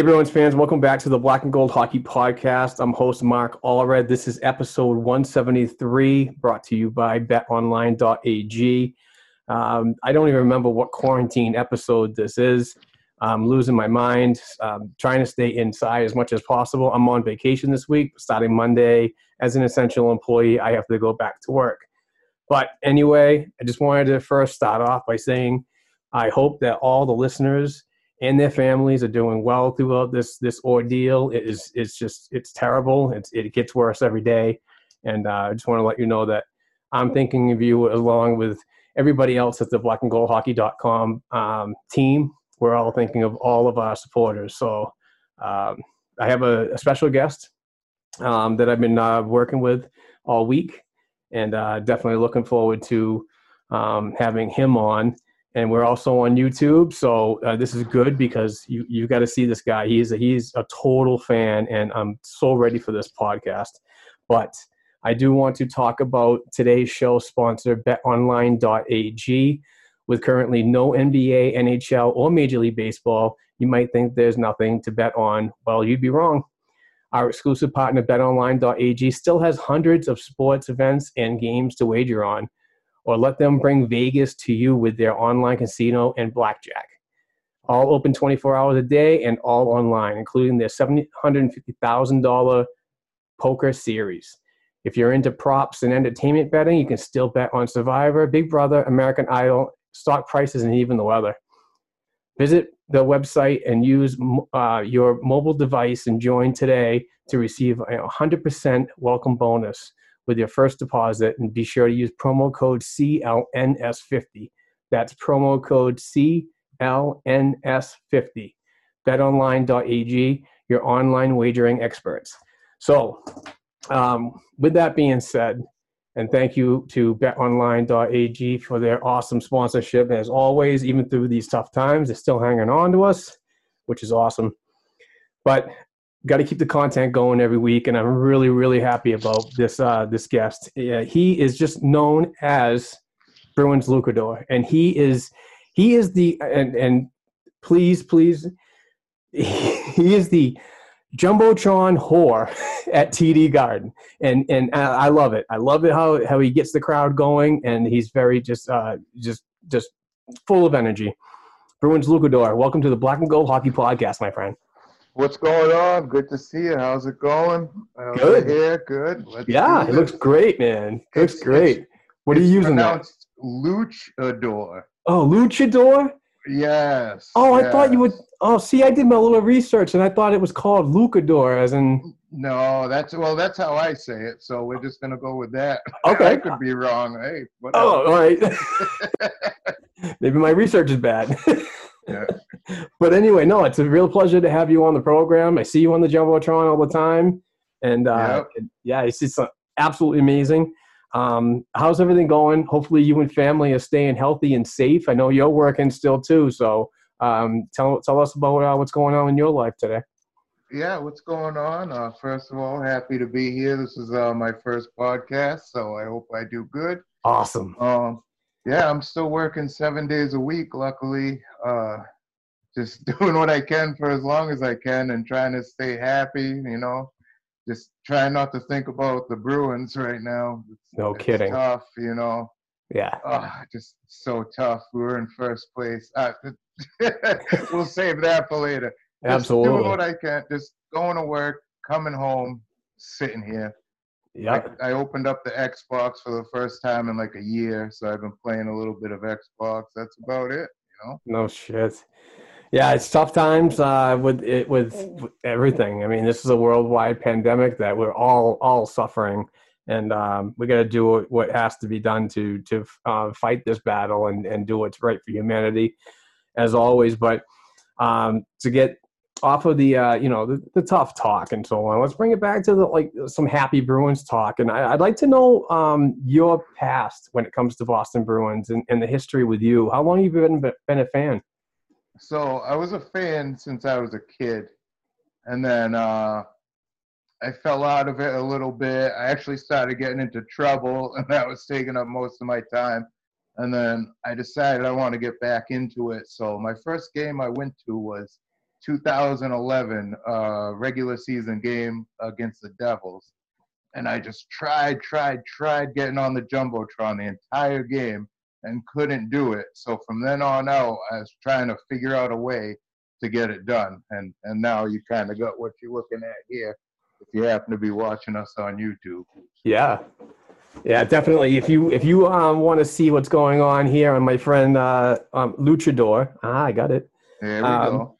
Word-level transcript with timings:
Hey, 0.00 0.04
Bruins 0.04 0.30
fans, 0.30 0.56
welcome 0.56 0.80
back 0.80 0.98
to 1.00 1.10
the 1.10 1.18
Black 1.18 1.42
and 1.42 1.52
Gold 1.52 1.70
Hockey 1.70 2.00
Podcast. 2.00 2.76
I'm 2.80 2.94
host 2.94 3.22
Mark 3.22 3.60
Allred. 3.60 4.08
This 4.08 4.26
is 4.26 4.40
episode 4.42 4.96
173, 4.96 6.30
brought 6.38 6.64
to 6.64 6.74
you 6.74 6.90
by 6.90 7.20
betonline.ag. 7.20 8.94
Um, 9.48 9.94
I 10.02 10.12
don't 10.12 10.26
even 10.26 10.40
remember 10.40 10.70
what 10.70 10.90
quarantine 10.90 11.54
episode 11.54 12.16
this 12.16 12.38
is. 12.38 12.74
I'm 13.20 13.46
losing 13.46 13.74
my 13.74 13.88
mind, 13.88 14.40
um, 14.60 14.90
trying 14.98 15.18
to 15.18 15.26
stay 15.26 15.54
inside 15.54 16.04
as 16.04 16.14
much 16.14 16.32
as 16.32 16.40
possible. 16.48 16.90
I'm 16.94 17.06
on 17.06 17.22
vacation 17.22 17.70
this 17.70 17.86
week, 17.86 18.18
starting 18.18 18.56
Monday. 18.56 19.12
As 19.42 19.54
an 19.54 19.62
essential 19.64 20.10
employee, 20.12 20.58
I 20.58 20.72
have 20.72 20.86
to 20.86 20.98
go 20.98 21.12
back 21.12 21.42
to 21.42 21.52
work. 21.52 21.80
But 22.48 22.70
anyway, 22.82 23.48
I 23.60 23.64
just 23.64 23.82
wanted 23.82 24.06
to 24.06 24.20
first 24.20 24.54
start 24.54 24.80
off 24.80 25.02
by 25.06 25.16
saying 25.16 25.66
I 26.14 26.30
hope 26.30 26.60
that 26.60 26.76
all 26.76 27.04
the 27.04 27.12
listeners 27.12 27.84
and 28.20 28.38
their 28.38 28.50
families 28.50 29.02
are 29.02 29.08
doing 29.08 29.42
well 29.42 29.70
throughout 29.72 30.12
this 30.12 30.36
this 30.38 30.60
ordeal. 30.64 31.30
It 31.30 31.44
is 31.44 31.72
it's 31.74 31.96
just 31.96 32.28
it's 32.30 32.52
terrible. 32.52 33.12
It's 33.12 33.30
it 33.32 33.52
gets 33.54 33.74
worse 33.74 34.02
every 34.02 34.20
day, 34.20 34.60
and 35.04 35.26
uh, 35.26 35.48
I 35.50 35.52
just 35.52 35.66
want 35.66 35.78
to 35.78 35.84
let 35.84 35.98
you 35.98 36.06
know 36.06 36.26
that 36.26 36.44
I'm 36.92 37.12
thinking 37.12 37.52
of 37.52 37.62
you 37.62 37.92
along 37.92 38.36
with 38.36 38.58
everybody 38.96 39.36
else 39.36 39.60
at 39.60 39.70
the 39.70 39.80
blackandgoldhockey.com 39.80 41.22
um, 41.30 41.74
team. 41.90 42.32
We're 42.58 42.74
all 42.74 42.92
thinking 42.92 43.22
of 43.22 43.36
all 43.36 43.68
of 43.68 43.78
our 43.78 43.96
supporters. 43.96 44.56
So 44.56 44.92
um, 45.42 45.80
I 46.18 46.28
have 46.28 46.42
a, 46.42 46.70
a 46.72 46.78
special 46.78 47.08
guest 47.08 47.50
um, 48.18 48.56
that 48.58 48.68
I've 48.68 48.80
been 48.80 48.98
uh, 48.98 49.22
working 49.22 49.60
with 49.60 49.88
all 50.24 50.46
week, 50.46 50.82
and 51.30 51.54
uh, 51.54 51.80
definitely 51.80 52.18
looking 52.18 52.44
forward 52.44 52.82
to 52.82 53.26
um, 53.70 54.14
having 54.18 54.50
him 54.50 54.76
on 54.76 55.16
and 55.54 55.70
we're 55.70 55.84
also 55.84 56.20
on 56.20 56.36
YouTube. 56.36 56.92
So 56.92 57.40
uh, 57.44 57.56
this 57.56 57.74
is 57.74 57.82
good 57.84 58.16
because 58.16 58.64
you 58.68 58.84
you 58.88 59.06
got 59.06 59.18
to 59.20 59.26
see 59.26 59.46
this 59.46 59.62
guy. 59.62 59.86
He's 59.86 60.12
a, 60.12 60.16
he's 60.16 60.52
a 60.54 60.64
total 60.82 61.18
fan, 61.18 61.66
and 61.70 61.92
I'm 61.94 62.18
so 62.22 62.54
ready 62.54 62.78
for 62.78 62.92
this 62.92 63.10
podcast. 63.20 63.72
But 64.28 64.54
I 65.02 65.14
do 65.14 65.32
want 65.32 65.56
to 65.56 65.66
talk 65.66 66.00
about 66.00 66.40
today's 66.52 66.90
show 66.90 67.18
sponsor, 67.18 67.76
BetOnline.ag. 67.76 69.62
With 70.06 70.22
currently 70.22 70.64
no 70.64 70.90
NBA, 70.90 71.56
NHL, 71.56 72.12
or 72.16 72.32
Major 72.32 72.58
League 72.58 72.74
Baseball, 72.74 73.36
you 73.60 73.68
might 73.68 73.92
think 73.92 74.16
there's 74.16 74.36
nothing 74.36 74.82
to 74.82 74.90
bet 74.90 75.14
on. 75.16 75.52
Well, 75.66 75.84
you'd 75.84 76.00
be 76.00 76.10
wrong. 76.10 76.42
Our 77.12 77.28
exclusive 77.28 77.72
partner, 77.72 78.02
BetOnline.ag, 78.02 79.10
still 79.12 79.38
has 79.38 79.56
hundreds 79.56 80.08
of 80.08 80.18
sports 80.18 80.68
events 80.68 81.12
and 81.16 81.40
games 81.40 81.76
to 81.76 81.86
wager 81.86 82.24
on 82.24 82.48
or 83.04 83.16
let 83.16 83.38
them 83.38 83.58
bring 83.58 83.88
Vegas 83.88 84.34
to 84.34 84.52
you 84.52 84.76
with 84.76 84.96
their 84.96 85.18
online 85.18 85.56
casino 85.58 86.14
and 86.16 86.32
blackjack. 86.32 86.88
All 87.68 87.94
open 87.94 88.12
24 88.12 88.56
hours 88.56 88.76
a 88.76 88.82
day 88.82 89.24
and 89.24 89.38
all 89.40 89.68
online, 89.68 90.16
including 90.16 90.58
their 90.58 90.68
$750,000 90.68 92.66
poker 93.40 93.72
series. 93.72 94.36
If 94.84 94.96
you're 94.96 95.12
into 95.12 95.30
props 95.30 95.82
and 95.82 95.92
entertainment 95.92 96.50
betting, 96.50 96.78
you 96.78 96.86
can 96.86 96.96
still 96.96 97.28
bet 97.28 97.50
on 97.52 97.68
Survivor, 97.68 98.26
Big 98.26 98.48
Brother, 98.50 98.82
American 98.84 99.26
Idol, 99.30 99.70
stock 99.92 100.28
prices, 100.28 100.62
and 100.62 100.74
even 100.74 100.96
the 100.96 101.04
weather. 101.04 101.34
Visit 102.38 102.68
the 102.88 103.04
website 103.04 103.60
and 103.70 103.84
use 103.84 104.16
uh, 104.54 104.82
your 104.84 105.20
mobile 105.22 105.52
device 105.54 106.06
and 106.06 106.20
join 106.20 106.52
today 106.52 107.06
to 107.28 107.38
receive 107.38 107.78
a 107.80 107.84
100% 107.84 108.86
welcome 108.96 109.36
bonus 109.36 109.92
with 110.30 110.38
your 110.38 110.46
first 110.46 110.78
deposit 110.78 111.34
and 111.40 111.52
be 111.52 111.64
sure 111.64 111.88
to 111.88 111.92
use 111.92 112.12
promo 112.22 112.52
code 112.52 112.82
CLNS50. 112.82 114.48
That's 114.92 115.12
promo 115.14 115.60
code 115.60 115.98
CLNS50. 115.98 116.44
BetOnline.ag, 119.08 120.44
your 120.68 120.86
online 120.86 121.34
wagering 121.34 121.82
experts. 121.82 122.36
So, 122.78 123.24
um, 123.90 124.40
with 124.56 124.72
that 124.74 124.94
being 124.94 125.18
said, 125.18 125.64
and 126.14 126.30
thank 126.30 126.56
you 126.56 126.86
to 126.90 127.16
betonline.ag 127.16 128.58
for 128.58 128.78
their 128.78 129.04
awesome 129.04 129.40
sponsorship. 129.40 130.12
As 130.12 130.28
always, 130.28 130.84
even 130.84 131.08
through 131.08 131.26
these 131.26 131.48
tough 131.48 131.72
times, 131.72 132.08
they're 132.08 132.14
still 132.14 132.38
hanging 132.38 132.70
on 132.70 132.92
to 132.92 133.02
us, 133.02 133.36
which 133.86 134.04
is 134.04 134.12
awesome. 134.12 134.52
But 135.44 135.70
got 136.26 136.36
to 136.36 136.44
keep 136.44 136.58
the 136.58 136.66
content 136.66 137.12
going 137.12 137.40
every 137.40 137.56
week, 137.56 137.86
and 137.86 137.96
I'm 137.96 138.06
really, 138.06 138.50
really 138.50 138.80
happy 138.80 139.12
about 139.12 139.44
this 139.56 139.80
uh, 139.80 140.06
this 140.06 140.26
guest. 140.26 140.70
He 140.74 141.40
is 141.40 141.56
just 141.56 141.82
known 141.82 142.32
as 142.42 142.96
Bruins 143.56 143.88
Lucador, 143.88 144.44
and 144.50 144.64
he 144.64 144.96
is 144.96 145.30
he 145.72 145.94
is 145.94 146.12
the 146.12 146.40
and 146.40 146.74
and 146.74 147.08
please, 147.62 148.02
please, 148.02 148.46
he 149.32 150.14
is 150.14 150.28
the 150.28 150.58
jumbotron 151.16 151.98
whore 151.98 152.48
at 152.92 153.12
TD 153.12 153.50
Garden, 153.52 153.92
and 154.20 154.44
and 154.48 154.70
I 154.74 155.06
I 155.06 155.08
love 155.08 155.32
it. 155.32 155.46
I 155.50 155.56
love 155.56 155.84
it 155.84 155.92
how 155.92 156.24
how 156.26 156.38
he 156.38 156.50
gets 156.50 156.72
the 156.72 156.80
crowd 156.80 157.16
going, 157.16 157.62
and 157.64 157.86
he's 157.86 158.10
very 158.10 158.40
just 158.40 158.68
uh, 158.68 158.96
just 159.16 159.42
just 159.68 159.90
full 160.46 160.66
of 160.66 160.74
energy. 160.74 161.14
Bruins 161.80 162.08
Lucador, 162.08 162.54
welcome 162.56 162.82
to 162.82 162.90
the 162.90 162.96
Black 162.96 163.20
and 163.20 163.30
Gold 163.30 163.48
Hockey 163.48 163.70
Podcast, 163.70 164.20
my 164.20 164.30
friend. 164.30 164.54
What's 165.14 165.36
going 165.36 165.72
on? 165.72 166.08
Good 166.08 166.28
to 166.30 166.38
see 166.38 166.62
you. 166.64 166.76
How's 166.78 167.06
it 167.06 167.18
going? 167.18 167.68
Uh, 167.98 168.12
Good. 168.12 168.48
Here, 168.48 168.82
good. 168.86 169.26
Let's 169.26 169.48
Yeah, 169.48 169.86
it 169.86 169.94
looks 169.94 170.12
great, 170.12 170.58
man. 170.58 171.02
It 171.14 171.20
looks 171.20 171.34
It's- 171.34 171.42
great. 171.42 171.86
What 172.24 172.36
are 172.36 172.40
you 172.40 172.46
using 172.46 172.76
that? 172.76 172.82
pronounced 172.88 173.26
Luchador. 173.42 174.82
Oh, 175.06 175.26
luchador. 175.26 176.12
Yes. 176.46 177.30
Oh, 177.34 177.54
I 177.54 177.70
thought 177.70 177.90
you 177.92 177.98
would. 177.98 178.12
Oh, 178.40 178.58
see, 178.58 178.82
I 178.82 178.90
did 178.90 179.06
my 179.06 179.16
little 179.16 179.40
research, 179.40 179.94
and 179.94 180.02
I 180.02 180.08
thought 180.08 180.32
it 180.32 180.40
was 180.40 180.52
called 180.52 180.94
lucador, 180.94 181.58
as 181.62 181.72
in. 181.72 182.14
No, 182.30 182.88
that's 182.88 183.14
well. 183.14 183.34
That's 183.34 183.58
how 183.58 183.74
I 183.74 183.92
say 183.94 184.20
it. 184.22 184.42
So 184.42 184.64
we're 184.64 184.80
just 184.80 185.00
gonna 185.00 185.16
go 185.16 185.34
with 185.36 185.50
that. 185.52 185.80
Okay. 186.06 186.26
I 186.32 186.36
could 186.36 186.58
be 186.60 186.72
wrong. 186.72 187.18
Hey. 187.20 187.44
Whatever. 187.60 187.84
Oh, 187.84 188.06
all 188.06 188.12
right. 188.12 188.38
Maybe 190.20 190.38
my 190.38 190.50
research 190.50 190.90
is 190.90 190.96
bad. 190.98 191.36
Yeah. 192.08 192.24
But 192.98 193.12
anyway, 193.12 193.44
no, 193.44 193.64
it's 193.64 193.78
a 193.78 193.84
real 193.88 194.08
pleasure 194.08 194.40
to 194.40 194.50
have 194.50 194.70
you 194.70 194.84
on 194.84 194.94
the 194.94 195.00
program. 195.00 195.58
I 195.58 195.62
see 195.62 195.80
you 195.80 195.92
on 195.94 196.00
the 196.00 196.08
jumbotron 196.08 196.70
all 196.70 196.76
the 196.76 196.92
time, 196.92 197.42
and 197.82 198.08
uh, 198.08 198.44
Yep. 198.56 198.66
yeah, 198.84 199.02
it's 199.02 199.18
just 199.18 199.38
uh, 199.38 199.48
absolutely 199.78 200.20
amazing. 200.20 200.72
Um, 201.14 201.64
how's 201.74 202.00
everything 202.00 202.26
going? 202.28 202.64
Hopefully, 202.66 203.02
you 203.02 203.20
and 203.20 203.32
family 203.32 203.72
are 203.72 203.78
staying 203.80 204.16
healthy 204.16 204.54
and 204.54 204.66
safe. 204.66 205.08
I 205.08 205.14
know 205.14 205.28
you're 205.30 205.48
working 205.48 205.90
still 205.90 206.20
too, 206.20 206.50
so 206.50 206.90
um, 207.20 207.68
tell 207.74 208.00
tell 208.00 208.20
us 208.20 208.34
about 208.36 208.58
uh, 208.62 208.76
what's 208.76 208.92
going 208.92 209.14
on 209.14 209.28
in 209.28 209.36
your 209.36 209.50
life 209.50 209.74
today. 209.78 210.02
Yeah, 210.72 210.98
what's 210.98 211.20
going 211.20 211.56
on? 211.56 211.90
Uh, 211.90 212.12
first 212.20 212.52
of 212.52 212.58
all, 212.58 212.80
happy 212.80 213.18
to 213.18 213.26
be 213.26 213.50
here. 213.50 213.76
This 213.76 213.96
is 213.96 214.12
uh, 214.12 214.32
my 214.34 214.52
first 214.52 214.90
podcast, 214.96 215.62
so 215.64 215.96
I 215.96 216.04
hope 216.04 216.28
I 216.32 216.44
do 216.48 216.68
good. 216.70 217.00
Awesome. 217.24 217.74
Um, 217.80 218.22
yeah, 218.64 218.88
I'm 218.88 219.02
still 219.02 219.30
working 219.30 219.66
seven 219.68 220.06
days 220.06 220.34
a 220.34 220.38
week. 220.40 220.72
Luckily, 220.74 221.42
uh, 221.66 221.98
just 222.76 223.04
doing 223.18 223.34
what 223.34 223.50
I 223.50 223.60
can 223.60 223.94
for 223.96 224.10
as 224.10 224.22
long 224.22 224.50
as 224.50 224.62
I 224.62 224.74
can, 224.74 225.10
and 225.10 225.26
trying 225.26 225.52
to 225.52 225.62
stay 225.62 225.96
happy. 225.96 226.48
You 226.48 226.78
know, 226.78 227.10
just 227.68 227.90
trying 228.06 228.32
not 228.32 228.52
to 228.52 228.60
think 228.68 228.88
about 228.88 229.28
the 229.28 229.36
Bruins 229.36 229.96
right 229.96 230.20
now. 230.20 230.64
It's, 230.70 230.80
No 230.96 231.14
it's 231.14 231.24
kidding. 231.24 231.52
Tough, 231.52 231.84
you 231.96 232.14
know. 232.14 232.50
Yeah. 232.94 233.16
Oh, 233.24 233.48
just 233.72 233.94
so 234.08 234.44
tough. 234.56 234.82
We 234.92 235.02
were 235.02 235.18
in 235.18 235.28
first 235.36 235.68
place. 235.76 236.10
Uh, 236.16 236.32
we'll 237.72 237.84
save 237.84 238.20
that 238.22 238.48
for 238.48 238.58
later. 238.58 238.92
Just 239.24 239.48
doing 239.48 239.84
what 239.84 240.00
I 240.00 240.14
can. 240.14 240.44
Just 240.50 240.72
going 240.92 241.16
to 241.16 241.22
work, 241.22 241.62
coming 241.88 242.14
home, 242.14 242.62
sitting 242.96 243.42
here. 243.42 243.74
Yeah. 244.34 244.62
I, 244.80 244.90
I 244.90 244.92
opened 244.92 245.26
up 245.26 245.44
the 245.44 245.50
Xbox 245.50 246.18
for 246.24 246.32
the 246.32 246.44
first 246.52 246.80
time 246.82 247.08
in 247.08 247.16
like 247.16 247.34
a 247.36 247.42
year, 247.42 247.90
so 247.92 248.10
I've 248.12 248.20
been 248.20 248.32
playing 248.42 248.68
a 248.68 248.76
little 248.76 248.94
bit 248.94 249.10
of 249.12 249.20
Xbox. 249.20 249.84
That's 249.94 250.16
about 250.24 250.50
it. 250.50 250.68
You 250.68 251.06
know. 251.06 251.20
No 251.26 251.48
shit. 251.48 252.04
Yeah, 252.72 252.92
it's 252.92 253.10
tough 253.10 253.32
times 253.32 253.80
uh, 253.80 254.16
with 254.20 254.44
it 254.44 254.68
with, 254.68 255.28
everything. 255.42 256.04
I 256.04 256.06
mean, 256.06 256.24
this 256.24 256.44
is 256.44 256.50
a 256.50 256.56
worldwide 256.56 257.20
pandemic 257.20 257.78
that 257.78 257.96
we're 257.96 258.14
all 258.14 258.58
all 258.60 258.86
suffering, 258.86 259.44
and 259.88 260.12
um, 260.12 260.54
we 260.56 260.68
got 260.68 260.76
to 260.76 260.84
do 260.84 261.26
what- 261.30 261.50
has 261.50 261.76
to 261.78 261.88
be 261.88 261.98
done 261.98 262.28
to 262.28 262.58
to 262.62 262.84
uh, 263.06 263.32
fight 263.32 263.64
this 263.64 263.80
battle 263.80 264.28
and 264.28 264.46
and 264.46 264.68
do 264.68 264.78
what's 264.78 265.02
right 265.02 265.18
for 265.24 265.32
humanity, 265.32 265.96
as 266.56 266.72
always. 266.72 267.16
But 267.16 267.42
um, 267.98 268.44
to 268.60 268.70
get 268.70 268.98
off 269.42 269.64
of 269.64 269.76
the 269.76 269.96
uh, 269.96 270.14
you 270.14 270.28
know 270.28 270.46
the, 270.46 270.62
the 270.74 270.82
tough 270.82 271.16
talk 271.20 271.50
and 271.50 271.66
so 271.66 271.84
on, 271.86 272.00
let's 272.00 272.14
bring 272.14 272.30
it 272.30 272.40
back 272.40 272.62
to 272.66 272.76
the 272.76 272.86
like 272.86 273.10
some 273.26 273.46
happy 273.46 273.80
Bruins 273.80 274.22
talk. 274.22 274.60
And 274.60 274.70
I, 274.70 274.92
I'd 274.92 275.00
like 275.00 275.16
to 275.16 275.26
know 275.26 275.68
um, 275.70 276.14
your 276.24 276.64
past 276.76 277.30
when 277.32 277.44
it 277.44 277.52
comes 277.52 277.74
to 277.76 277.84
Boston 277.84 278.22
Bruins 278.22 278.70
and, 278.70 278.84
and 278.88 279.02
the 279.02 279.08
history 279.08 279.42
with 279.42 279.60
you. 279.60 279.90
How 279.90 280.04
long 280.04 280.22
have 280.22 280.32
you 280.32 280.40
been 280.40 280.72
been 280.86 281.00
a 281.00 281.06
fan? 281.06 281.42
So 282.22 282.58
I 282.58 282.76
was 282.76 282.92
a 282.92 283.00
fan 283.00 283.56
since 283.56 283.86
I 283.86 283.98
was 283.98 284.12
a 284.12 284.20
kid, 284.20 284.68
and 285.46 285.64
then 285.64 285.94
uh, 285.94 286.44
I 287.42 287.52
fell 287.62 287.82
out 287.82 288.08
of 288.08 288.20
it 288.20 288.34
a 288.34 288.42
little 288.42 288.70
bit. 288.70 289.12
I 289.18 289.24
actually 289.24 289.56
started 289.56 289.94
getting 289.94 290.20
into 290.20 290.42
trouble, 290.42 291.14
and 291.16 291.26
that 291.28 291.48
was 291.48 291.64
taking 291.64 291.96
up 291.96 292.06
most 292.06 292.42
of 292.42 292.46
my 292.46 292.60
time. 292.72 293.06
And 293.56 293.72
then 293.72 294.12
I 294.26 294.34
decided 294.34 294.86
I 294.86 294.90
want 294.90 295.14
to 295.14 295.18
get 295.18 295.40
back 295.40 295.66
into 295.70 296.12
it. 296.12 296.28
So 296.28 296.58
my 296.58 296.74
first 296.84 297.12
game 297.14 297.40
I 297.40 297.48
went 297.48 297.74
to 297.88 297.96
was 297.96 298.38
2011 298.84 300.14
uh, 300.28 300.74
regular 300.74 301.16
season 301.16 301.58
game 301.60 302.06
against 302.20 302.60
the 302.60 302.70
Devils, 302.78 303.32
and 303.94 304.06
I 304.06 304.20
just 304.20 304.48
tried, 304.50 305.00
tried, 305.00 305.44
tried 305.46 305.94
getting 305.94 306.18
on 306.18 306.34
the 306.34 306.42
jumbotron 306.42 307.16
the 307.16 307.34
entire 307.34 307.82
game 307.82 308.28
and 308.64 308.82
couldn't 308.86 309.30
do 309.30 309.52
it. 309.54 309.66
So 309.74 309.98
from 310.06 310.22
then 310.22 310.42
on 310.42 310.68
out, 310.68 310.98
I 311.10 311.18
was 311.18 311.32
trying 311.42 311.68
to 311.68 311.76
figure 311.88 312.14
out 312.14 312.32
a 312.32 312.36
way 312.36 312.76
to 313.22 313.28
get 313.28 313.50
it 313.50 313.66
done. 313.66 314.02
And 314.10 314.32
and 314.44 314.60
now 314.60 314.86
you 314.86 315.00
kind 315.10 315.30
of 315.30 315.38
got 315.38 315.58
what 315.58 315.72
you're 315.82 315.92
looking 315.92 316.22
at 316.22 316.36
here. 316.48 316.76
If 317.20 317.28
you 317.34 317.42
happen 317.42 317.70
to 317.72 317.78
be 317.78 317.90
watching 317.90 318.34
us 318.36 318.54
on 318.58 318.76
YouTube, 318.76 319.24
Yeah, 319.64 319.98
yeah, 320.84 321.04
definitely. 321.04 321.56
If 321.56 321.68
you 321.68 321.90
if 321.90 322.04
you 322.04 322.26
um, 322.26 322.60
want 322.60 322.78
to 322.80 322.84
see 322.84 323.10
what's 323.10 323.28
going 323.28 323.60
on 323.60 323.86
here 323.86 324.14
on 324.14 324.22
my 324.22 324.36
friend 324.36 324.76
uh, 324.76 325.18
um, 325.32 325.52
Luchador, 325.54 326.32
ah, 326.42 326.64
I 326.64 326.72
got 326.72 326.90
it. 326.90 327.10
there 327.40 327.62
we 327.62 327.68
Um, 327.68 327.98
go. 327.98 328.16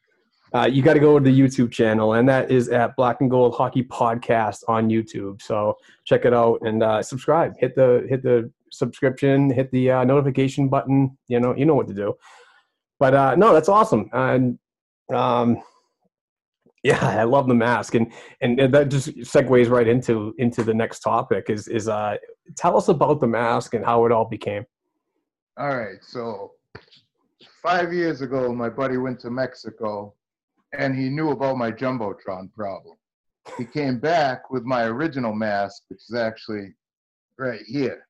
Uh, 0.53 0.65
you 0.65 0.81
got 0.81 0.95
to 0.95 0.99
go 0.99 1.17
to 1.17 1.23
the 1.23 1.39
YouTube 1.39 1.71
channel, 1.71 2.13
and 2.15 2.27
that 2.27 2.51
is 2.51 2.67
at 2.67 2.93
Black 2.97 3.21
and 3.21 3.31
Gold 3.31 3.55
Hockey 3.55 3.83
Podcast 3.83 4.63
on 4.67 4.89
YouTube. 4.89 5.41
So 5.41 5.77
check 6.03 6.25
it 6.25 6.33
out 6.33 6.59
and 6.63 6.83
uh, 6.83 7.01
subscribe. 7.01 7.53
Hit 7.57 7.73
the 7.75 8.05
hit 8.09 8.21
the 8.21 8.51
subscription. 8.71 9.51
Hit 9.51 9.71
the 9.71 9.91
uh, 9.91 10.03
notification 10.03 10.69
button. 10.69 11.17
You 11.27 11.39
know 11.39 11.55
you 11.55 11.65
know 11.65 11.75
what 11.75 11.87
to 11.87 11.93
do. 11.93 12.15
But 12.99 13.15
uh, 13.15 13.35
no, 13.35 13.53
that's 13.53 13.69
awesome. 13.69 14.09
And 14.13 14.59
um, 15.13 15.61
yeah, 16.83 16.99
I 17.19 17.23
love 17.23 17.47
the 17.47 17.53
mask, 17.53 17.95
and 17.95 18.11
and 18.41 18.57
that 18.73 18.89
just 18.89 19.09
segues 19.17 19.69
right 19.69 19.87
into 19.87 20.33
into 20.37 20.63
the 20.63 20.73
next 20.73 20.99
topic. 21.01 21.49
Is 21.49 21.67
is 21.67 21.87
uh, 21.87 22.17
tell 22.57 22.75
us 22.75 22.87
about 22.87 23.19
the 23.19 23.27
mask 23.27 23.73
and 23.73 23.85
how 23.85 24.05
it 24.05 24.11
all 24.11 24.25
became. 24.25 24.65
All 25.57 25.77
right, 25.77 25.99
so 26.01 26.53
five 27.61 27.93
years 27.93 28.21
ago, 28.21 28.53
my 28.53 28.69
buddy 28.69 28.97
went 28.97 29.19
to 29.19 29.29
Mexico, 29.29 30.15
and 30.77 30.95
he 30.95 31.09
knew 31.09 31.31
about 31.31 31.57
my 31.57 31.71
jumbotron 31.71 32.51
problem. 32.53 32.97
He 33.57 33.65
came 33.65 33.99
back 33.99 34.49
with 34.49 34.63
my 34.63 34.83
original 34.85 35.33
mask, 35.33 35.83
which 35.89 36.01
is 36.09 36.15
actually 36.15 36.73
right 37.37 37.61
here. 37.67 38.07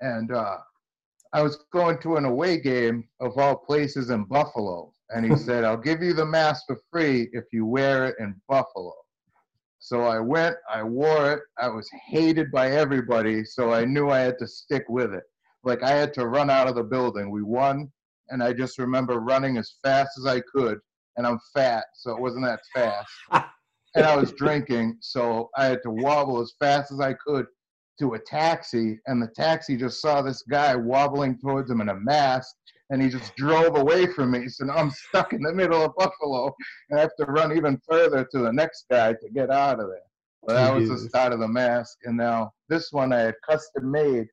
And 0.00 0.32
uh, 0.32 0.58
I 1.32 1.42
was 1.42 1.64
going 1.72 1.98
to 2.00 2.16
an 2.16 2.24
away 2.24 2.58
game 2.60 3.08
of 3.20 3.36
all 3.38 3.56
places 3.56 4.10
in 4.10 4.24
Buffalo, 4.24 4.92
and 5.10 5.24
he 5.24 5.36
said, 5.46 5.64
"I'll 5.64 5.76
give 5.76 6.02
you 6.02 6.12
the 6.12 6.26
mask 6.26 6.64
for 6.66 6.78
free 6.90 7.28
if 7.32 7.44
you 7.52 7.66
wear 7.66 8.06
it 8.06 8.16
in 8.18 8.34
Buffalo." 8.48 8.94
So 9.80 10.02
I 10.02 10.18
went, 10.18 10.56
I 10.72 10.82
wore 10.82 11.32
it. 11.32 11.42
I 11.56 11.68
was 11.68 11.88
hated 12.08 12.50
by 12.50 12.72
everybody, 12.72 13.44
so 13.44 13.72
I 13.72 13.84
knew 13.84 14.10
I 14.10 14.18
had 14.18 14.38
to 14.40 14.46
stick 14.46 14.84
with 14.88 15.14
it 15.14 15.22
like 15.64 15.82
I 15.82 15.90
had 15.90 16.14
to 16.14 16.26
run 16.26 16.50
out 16.50 16.68
of 16.68 16.74
the 16.74 16.82
building. 16.82 17.30
We 17.30 17.42
won, 17.42 17.90
and 18.30 18.42
I 18.42 18.52
just 18.52 18.78
remember 18.78 19.20
running 19.20 19.58
as 19.58 19.74
fast 19.82 20.18
as 20.18 20.26
I 20.26 20.40
could. 20.40 20.78
And 21.16 21.26
I'm 21.26 21.40
fat, 21.52 21.84
so 21.94 22.12
it 22.12 22.20
wasn't 22.20 22.44
that 22.44 22.60
fast. 22.72 23.10
and 23.94 24.06
I 24.06 24.16
was 24.16 24.32
drinking, 24.32 24.98
so 25.00 25.50
I 25.56 25.64
had 25.64 25.82
to 25.82 25.90
wobble 25.90 26.40
as 26.40 26.54
fast 26.60 26.92
as 26.92 27.00
I 27.00 27.14
could 27.14 27.46
to 27.98 28.14
a 28.14 28.18
taxi. 28.18 28.98
And 29.06 29.22
the 29.22 29.28
taxi 29.28 29.76
just 29.76 30.00
saw 30.00 30.22
this 30.22 30.42
guy 30.42 30.74
wobbling 30.74 31.38
towards 31.38 31.70
him 31.70 31.80
in 31.80 31.88
a 31.88 31.94
mask, 31.94 32.54
and 32.90 33.02
he 33.02 33.08
just 33.08 33.36
drove 33.36 33.76
away 33.76 34.06
from 34.06 34.30
me. 34.30 34.48
So 34.48 34.64
now 34.64 34.74
I'm 34.74 34.90
stuck 34.90 35.32
in 35.32 35.42
the 35.42 35.52
middle 35.52 35.84
of 35.84 35.94
Buffalo, 35.96 36.54
and 36.90 36.98
I 36.98 37.02
have 37.02 37.16
to 37.18 37.26
run 37.26 37.56
even 37.56 37.80
further 37.88 38.26
to 38.32 38.38
the 38.38 38.52
next 38.52 38.86
guy 38.90 39.12
to 39.12 39.28
get 39.34 39.50
out 39.50 39.80
of 39.80 39.88
there. 39.88 40.02
But 40.44 40.54
that 40.54 40.74
was 40.74 40.88
the 40.88 41.08
start 41.08 41.32
of 41.32 41.40
the 41.40 41.48
mask. 41.48 41.98
And 42.04 42.16
now 42.16 42.52
this 42.68 42.92
one 42.92 43.12
I 43.12 43.20
had 43.20 43.34
custom 43.46 43.90
made 43.90 44.28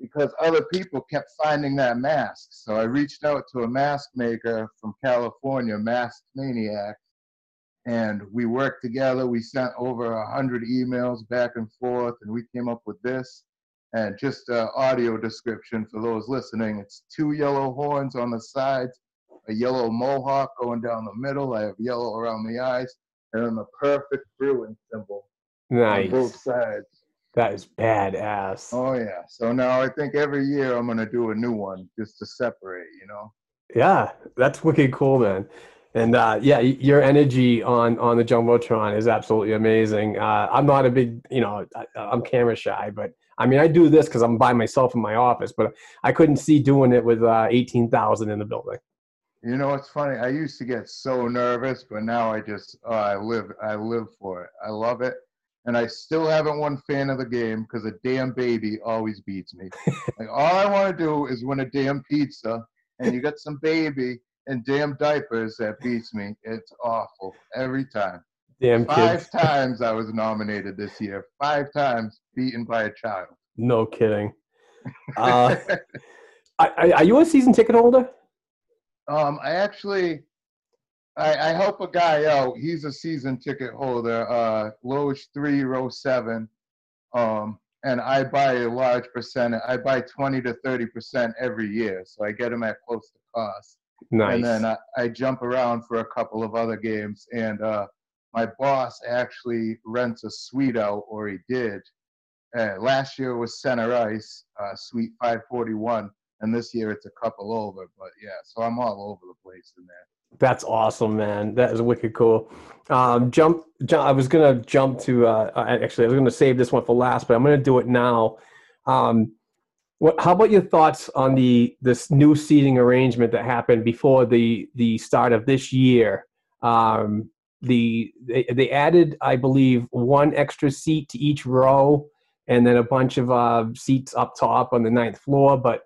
because 0.00 0.32
other 0.40 0.64
people 0.72 1.00
kept 1.10 1.30
finding 1.42 1.74
that 1.76 1.98
mask. 1.98 2.48
So 2.50 2.76
I 2.76 2.84
reached 2.84 3.24
out 3.24 3.44
to 3.52 3.64
a 3.64 3.68
mask 3.68 4.10
maker 4.14 4.70
from 4.80 4.94
California, 5.04 5.76
Mask 5.76 6.22
Maniac, 6.36 6.96
and 7.88 8.20
we 8.30 8.44
worked 8.44 8.82
together. 8.82 9.26
We 9.26 9.40
sent 9.40 9.72
over 9.78 10.12
a 10.12 10.30
hundred 10.30 10.62
emails 10.62 11.26
back 11.28 11.52
and 11.56 11.72
forth, 11.80 12.16
and 12.20 12.30
we 12.30 12.42
came 12.54 12.68
up 12.68 12.82
with 12.84 13.00
this. 13.02 13.44
And 13.94 14.18
just 14.18 14.50
uh, 14.50 14.68
audio 14.76 15.16
description 15.16 15.86
for 15.90 16.02
those 16.02 16.28
listening: 16.28 16.78
it's 16.78 17.04
two 17.14 17.32
yellow 17.32 17.72
horns 17.72 18.14
on 18.14 18.30
the 18.30 18.40
sides, 18.40 19.00
a 19.48 19.54
yellow 19.54 19.90
mohawk 19.90 20.50
going 20.60 20.82
down 20.82 21.06
the 21.06 21.14
middle. 21.16 21.54
I 21.54 21.62
have 21.62 21.76
yellow 21.78 22.14
around 22.14 22.46
the 22.46 22.60
eyes, 22.60 22.94
and 23.32 23.42
then 23.42 23.54
the 23.54 23.64
perfect 23.80 24.26
Bruin 24.38 24.76
symbol 24.92 25.26
on 25.72 26.10
both 26.10 26.36
sides. 26.36 26.84
That 27.32 27.54
is 27.54 27.66
badass. 27.78 28.74
Oh 28.74 28.92
yeah. 28.94 29.22
So 29.28 29.52
now 29.52 29.80
I 29.80 29.88
think 29.88 30.14
every 30.14 30.44
year 30.44 30.76
I'm 30.76 30.86
gonna 30.86 31.10
do 31.10 31.30
a 31.30 31.34
new 31.34 31.52
one 31.52 31.88
just 31.98 32.18
to 32.18 32.26
separate, 32.26 32.88
you 33.00 33.06
know. 33.06 33.32
Yeah, 33.74 34.12
that's 34.36 34.62
wicked 34.62 34.92
cool, 34.92 35.20
man. 35.20 35.48
And 35.94 36.14
uh, 36.14 36.38
yeah, 36.42 36.60
your 36.60 37.02
energy 37.02 37.62
on 37.62 37.98
on 37.98 38.16
the 38.16 38.24
jumbotron 38.24 38.96
is 38.96 39.08
absolutely 39.08 39.54
amazing. 39.54 40.18
Uh, 40.18 40.48
I'm 40.52 40.66
not 40.66 40.84
a 40.84 40.90
big, 40.90 41.24
you 41.30 41.40
know, 41.40 41.66
I, 41.74 41.86
I'm 41.96 42.22
camera 42.22 42.56
shy, 42.56 42.90
but 42.94 43.12
I 43.38 43.46
mean, 43.46 43.58
I 43.58 43.68
do 43.68 43.88
this 43.88 44.06
because 44.06 44.22
I'm 44.22 44.36
by 44.36 44.52
myself 44.52 44.94
in 44.94 45.00
my 45.00 45.14
office. 45.14 45.52
But 45.56 45.72
I 46.04 46.12
couldn't 46.12 46.36
see 46.36 46.58
doing 46.60 46.92
it 46.92 47.02
with 47.04 47.22
uh, 47.22 47.46
eighteen 47.50 47.88
thousand 47.90 48.30
in 48.30 48.38
the 48.38 48.44
building. 48.44 48.78
You 49.42 49.56
know 49.56 49.68
what's 49.68 49.88
funny? 49.88 50.18
I 50.18 50.28
used 50.28 50.58
to 50.58 50.64
get 50.64 50.88
so 50.88 51.28
nervous, 51.28 51.84
but 51.88 52.02
now 52.02 52.32
I 52.32 52.40
just 52.40 52.76
oh, 52.84 52.92
I 52.92 53.16
live 53.16 53.52
I 53.62 53.74
live 53.76 54.08
for 54.20 54.44
it. 54.44 54.50
I 54.64 54.70
love 54.70 55.00
it. 55.00 55.14
And 55.64 55.76
I 55.76 55.86
still 55.86 56.26
haven't 56.26 56.58
won 56.58 56.78
fan 56.86 57.10
of 57.10 57.18
the 57.18 57.26
game 57.26 57.62
because 57.62 57.84
a 57.84 57.92
damn 58.02 58.32
baby 58.32 58.78
always 58.84 59.20
beats 59.20 59.54
me. 59.54 59.68
like 60.18 60.28
all 60.30 60.56
I 60.56 60.66
want 60.66 60.96
to 60.96 61.04
do 61.04 61.26
is 61.26 61.44
win 61.44 61.60
a 61.60 61.66
damn 61.66 62.02
pizza, 62.10 62.64
and 62.98 63.14
you 63.14 63.20
got 63.20 63.38
some 63.38 63.58
baby 63.62 64.18
in 64.48 64.62
damn 64.66 64.96
diapers 64.96 65.56
that 65.58 65.78
beats 65.80 66.12
me. 66.14 66.34
It's 66.42 66.72
awful 66.82 67.34
every 67.54 67.84
time. 67.84 68.22
Damn 68.60 68.86
Five 68.86 69.20
kids, 69.20 69.30
times 69.42 69.82
I 69.82 69.92
was 69.92 70.12
nominated 70.12 70.76
this 70.76 71.00
year. 71.00 71.26
Five 71.40 71.72
times 71.72 72.20
beaten 72.34 72.64
by 72.64 72.84
a 72.84 72.92
child. 72.92 73.28
no 73.56 73.86
kidding. 73.86 74.32
Uh, 75.16 75.54
I, 76.58 76.72
I, 76.76 76.92
are 76.92 77.04
you 77.04 77.20
a 77.20 77.24
season 77.24 77.52
ticket 77.52 77.76
holder? 77.76 78.08
Um, 79.08 79.38
I 79.42 79.52
actually, 79.52 80.22
I, 81.16 81.34
I 81.34 81.48
help 81.52 81.80
a 81.80 81.88
guy 81.88 82.24
out. 82.24 82.56
He's 82.58 82.84
a 82.84 82.92
season 82.92 83.38
ticket 83.38 83.74
holder, 83.74 84.28
uh, 84.28 84.70
Loge 84.82 85.28
three 85.32 85.62
row 85.62 85.88
seven, 85.88 86.48
um, 87.14 87.58
and 87.84 88.00
I 88.00 88.24
buy 88.24 88.54
a 88.54 88.68
large 88.68 89.06
percent. 89.14 89.54
I 89.66 89.76
buy 89.76 90.00
twenty 90.00 90.42
to 90.42 90.54
thirty 90.64 90.86
percent 90.86 91.34
every 91.38 91.68
year, 91.68 92.02
so 92.04 92.24
I 92.24 92.32
get 92.32 92.52
him 92.52 92.62
at 92.64 92.76
close 92.86 93.10
to 93.10 93.18
cost. 93.34 93.78
Nice. 94.10 94.36
And 94.36 94.44
then 94.44 94.64
I, 94.64 94.76
I 94.96 95.08
jump 95.08 95.42
around 95.42 95.82
for 95.86 96.00
a 96.00 96.04
couple 96.04 96.42
of 96.42 96.54
other 96.54 96.76
games, 96.76 97.26
and 97.32 97.60
uh, 97.60 97.86
my 98.34 98.48
boss 98.58 99.00
actually 99.08 99.78
rents 99.84 100.24
a 100.24 100.30
suite 100.30 100.76
out, 100.76 101.04
or 101.08 101.28
he 101.28 101.38
did. 101.48 101.80
Uh, 102.56 102.76
last 102.78 103.18
year 103.18 103.36
was 103.36 103.60
center 103.60 103.94
ice, 103.94 104.44
uh, 104.60 104.74
suite 104.74 105.10
541, 105.20 106.10
and 106.40 106.54
this 106.54 106.72
year 106.74 106.90
it's 106.90 107.06
a 107.06 107.10
couple 107.22 107.52
over. 107.52 107.88
But 107.98 108.10
yeah, 108.22 108.30
so 108.44 108.62
I'm 108.62 108.78
all 108.78 109.10
over 109.10 109.20
the 109.26 109.50
place 109.50 109.72
in 109.76 109.84
there. 109.86 110.38
That's 110.38 110.64
awesome, 110.64 111.16
man. 111.16 111.54
That 111.54 111.72
is 111.72 111.82
wicked 111.82 112.14
cool. 112.14 112.50
Um, 112.90 113.30
jump, 113.30 113.64
jump. 113.84 114.06
I 114.06 114.12
was 114.12 114.28
gonna 114.28 114.54
jump 114.62 115.00
to. 115.00 115.26
Uh, 115.26 115.78
actually, 115.82 116.04
I 116.04 116.08
was 116.08 116.16
gonna 116.16 116.30
save 116.30 116.56
this 116.56 116.70
one 116.70 116.84
for 116.84 116.94
last, 116.94 117.28
but 117.28 117.34
I'm 117.34 117.42
gonna 117.42 117.56
do 117.58 117.78
it 117.78 117.86
now. 117.86 118.38
Um, 118.86 119.32
what? 119.98 120.20
How 120.20 120.32
about 120.32 120.50
your 120.50 120.62
thoughts 120.62 121.08
on 121.14 121.34
the 121.34 121.76
this 121.80 122.10
new 122.10 122.34
seating 122.34 122.78
arrangement 122.78 123.32
that 123.32 123.44
happened 123.44 123.84
before 123.84 124.26
the 124.26 124.68
the 124.74 124.98
start 124.98 125.32
of 125.32 125.46
this 125.46 125.72
year? 125.72 126.26
Um, 126.62 127.30
the 127.62 128.12
they, 128.24 128.46
they 128.52 128.70
added, 128.70 129.16
I 129.20 129.36
believe, 129.36 129.86
one 129.90 130.34
extra 130.34 130.70
seat 130.70 131.08
to 131.10 131.18
each 131.18 131.44
row, 131.46 132.08
and 132.46 132.66
then 132.66 132.76
a 132.76 132.82
bunch 132.82 133.18
of 133.18 133.30
uh, 133.30 133.66
seats 133.74 134.14
up 134.14 134.34
top 134.38 134.72
on 134.72 134.82
the 134.82 134.90
ninth 134.90 135.18
floor. 135.18 135.56
But 135.56 135.82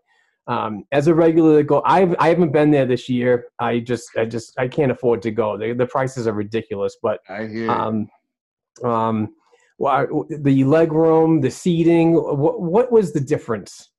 um, 0.46 0.84
as 0.92 1.06
a 1.06 1.14
regular 1.14 1.62
go, 1.62 1.82
I've 1.86 2.14
I 2.18 2.28
haven't 2.28 2.52
been 2.52 2.70
there 2.70 2.86
this 2.86 3.08
year. 3.08 3.46
I 3.58 3.78
just 3.78 4.10
I 4.16 4.26
just 4.26 4.58
I 4.58 4.68
can't 4.68 4.92
afford 4.92 5.22
to 5.22 5.30
go. 5.30 5.56
The 5.56 5.72
the 5.72 5.86
prices 5.86 6.26
are 6.26 6.34
ridiculous. 6.34 6.96
But 7.02 7.20
I 7.28 7.46
hear. 7.46 7.70
um, 7.70 8.08
um, 8.84 9.34
well, 9.78 10.26
the 10.28 10.64
leg 10.64 10.92
room, 10.92 11.40
the 11.40 11.50
seating. 11.50 12.12
What 12.12 12.60
what 12.60 12.92
was 12.92 13.12
the 13.12 13.20
difference? 13.20 13.91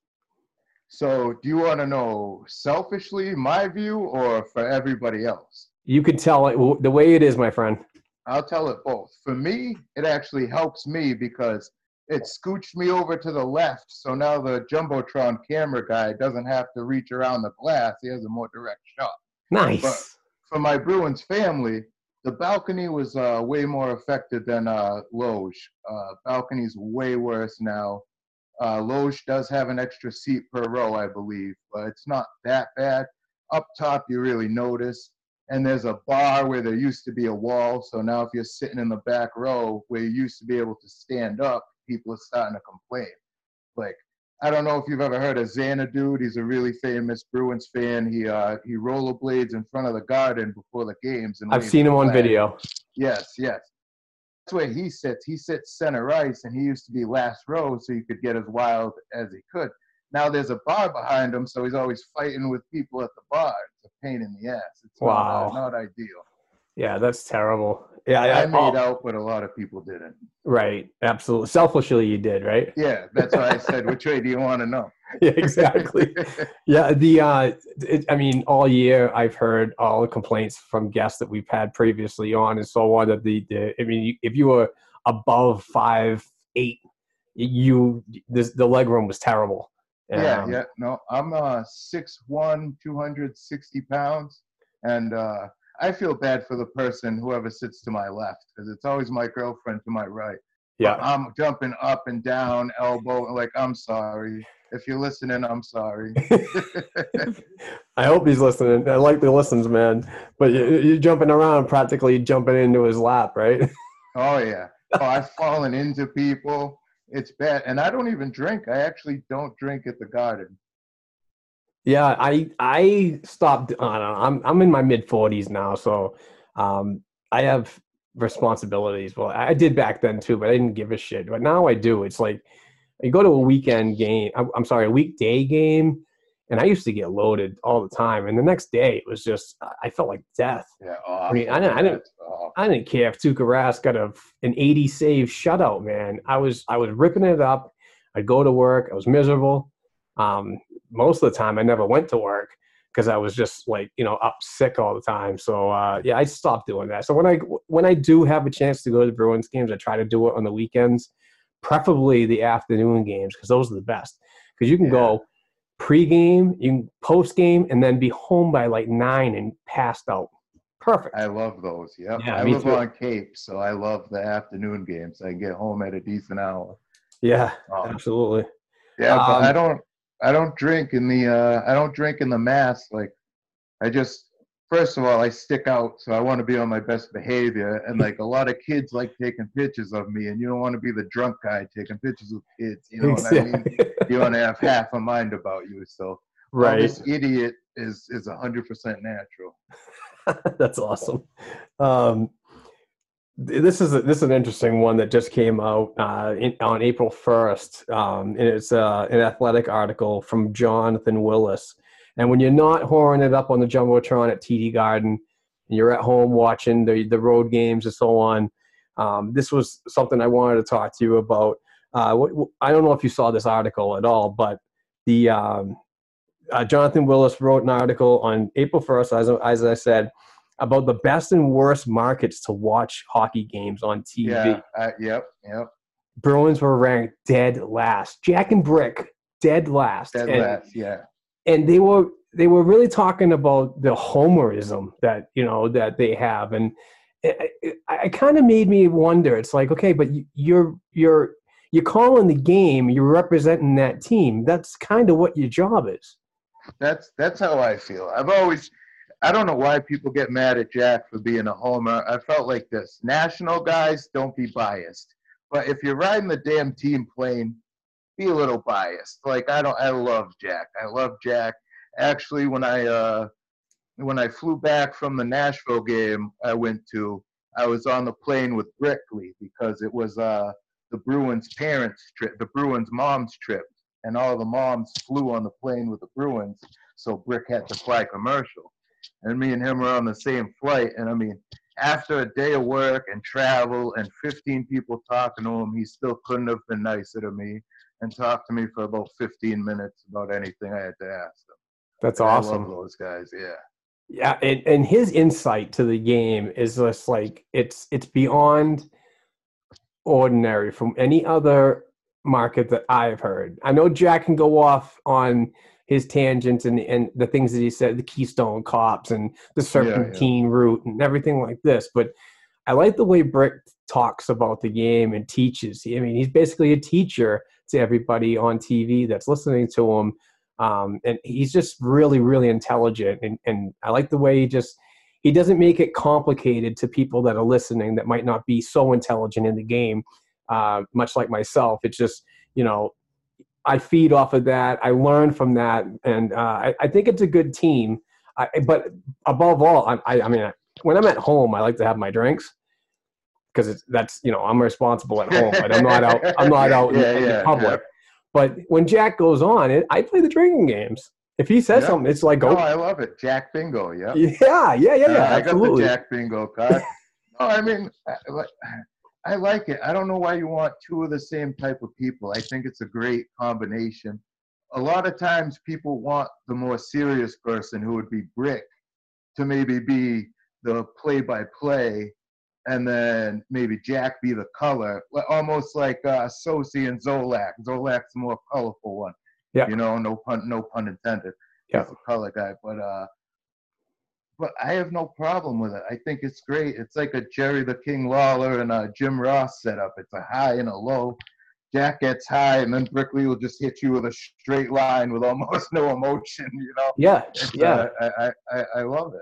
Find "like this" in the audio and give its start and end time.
262.47-262.99, 321.41-321.89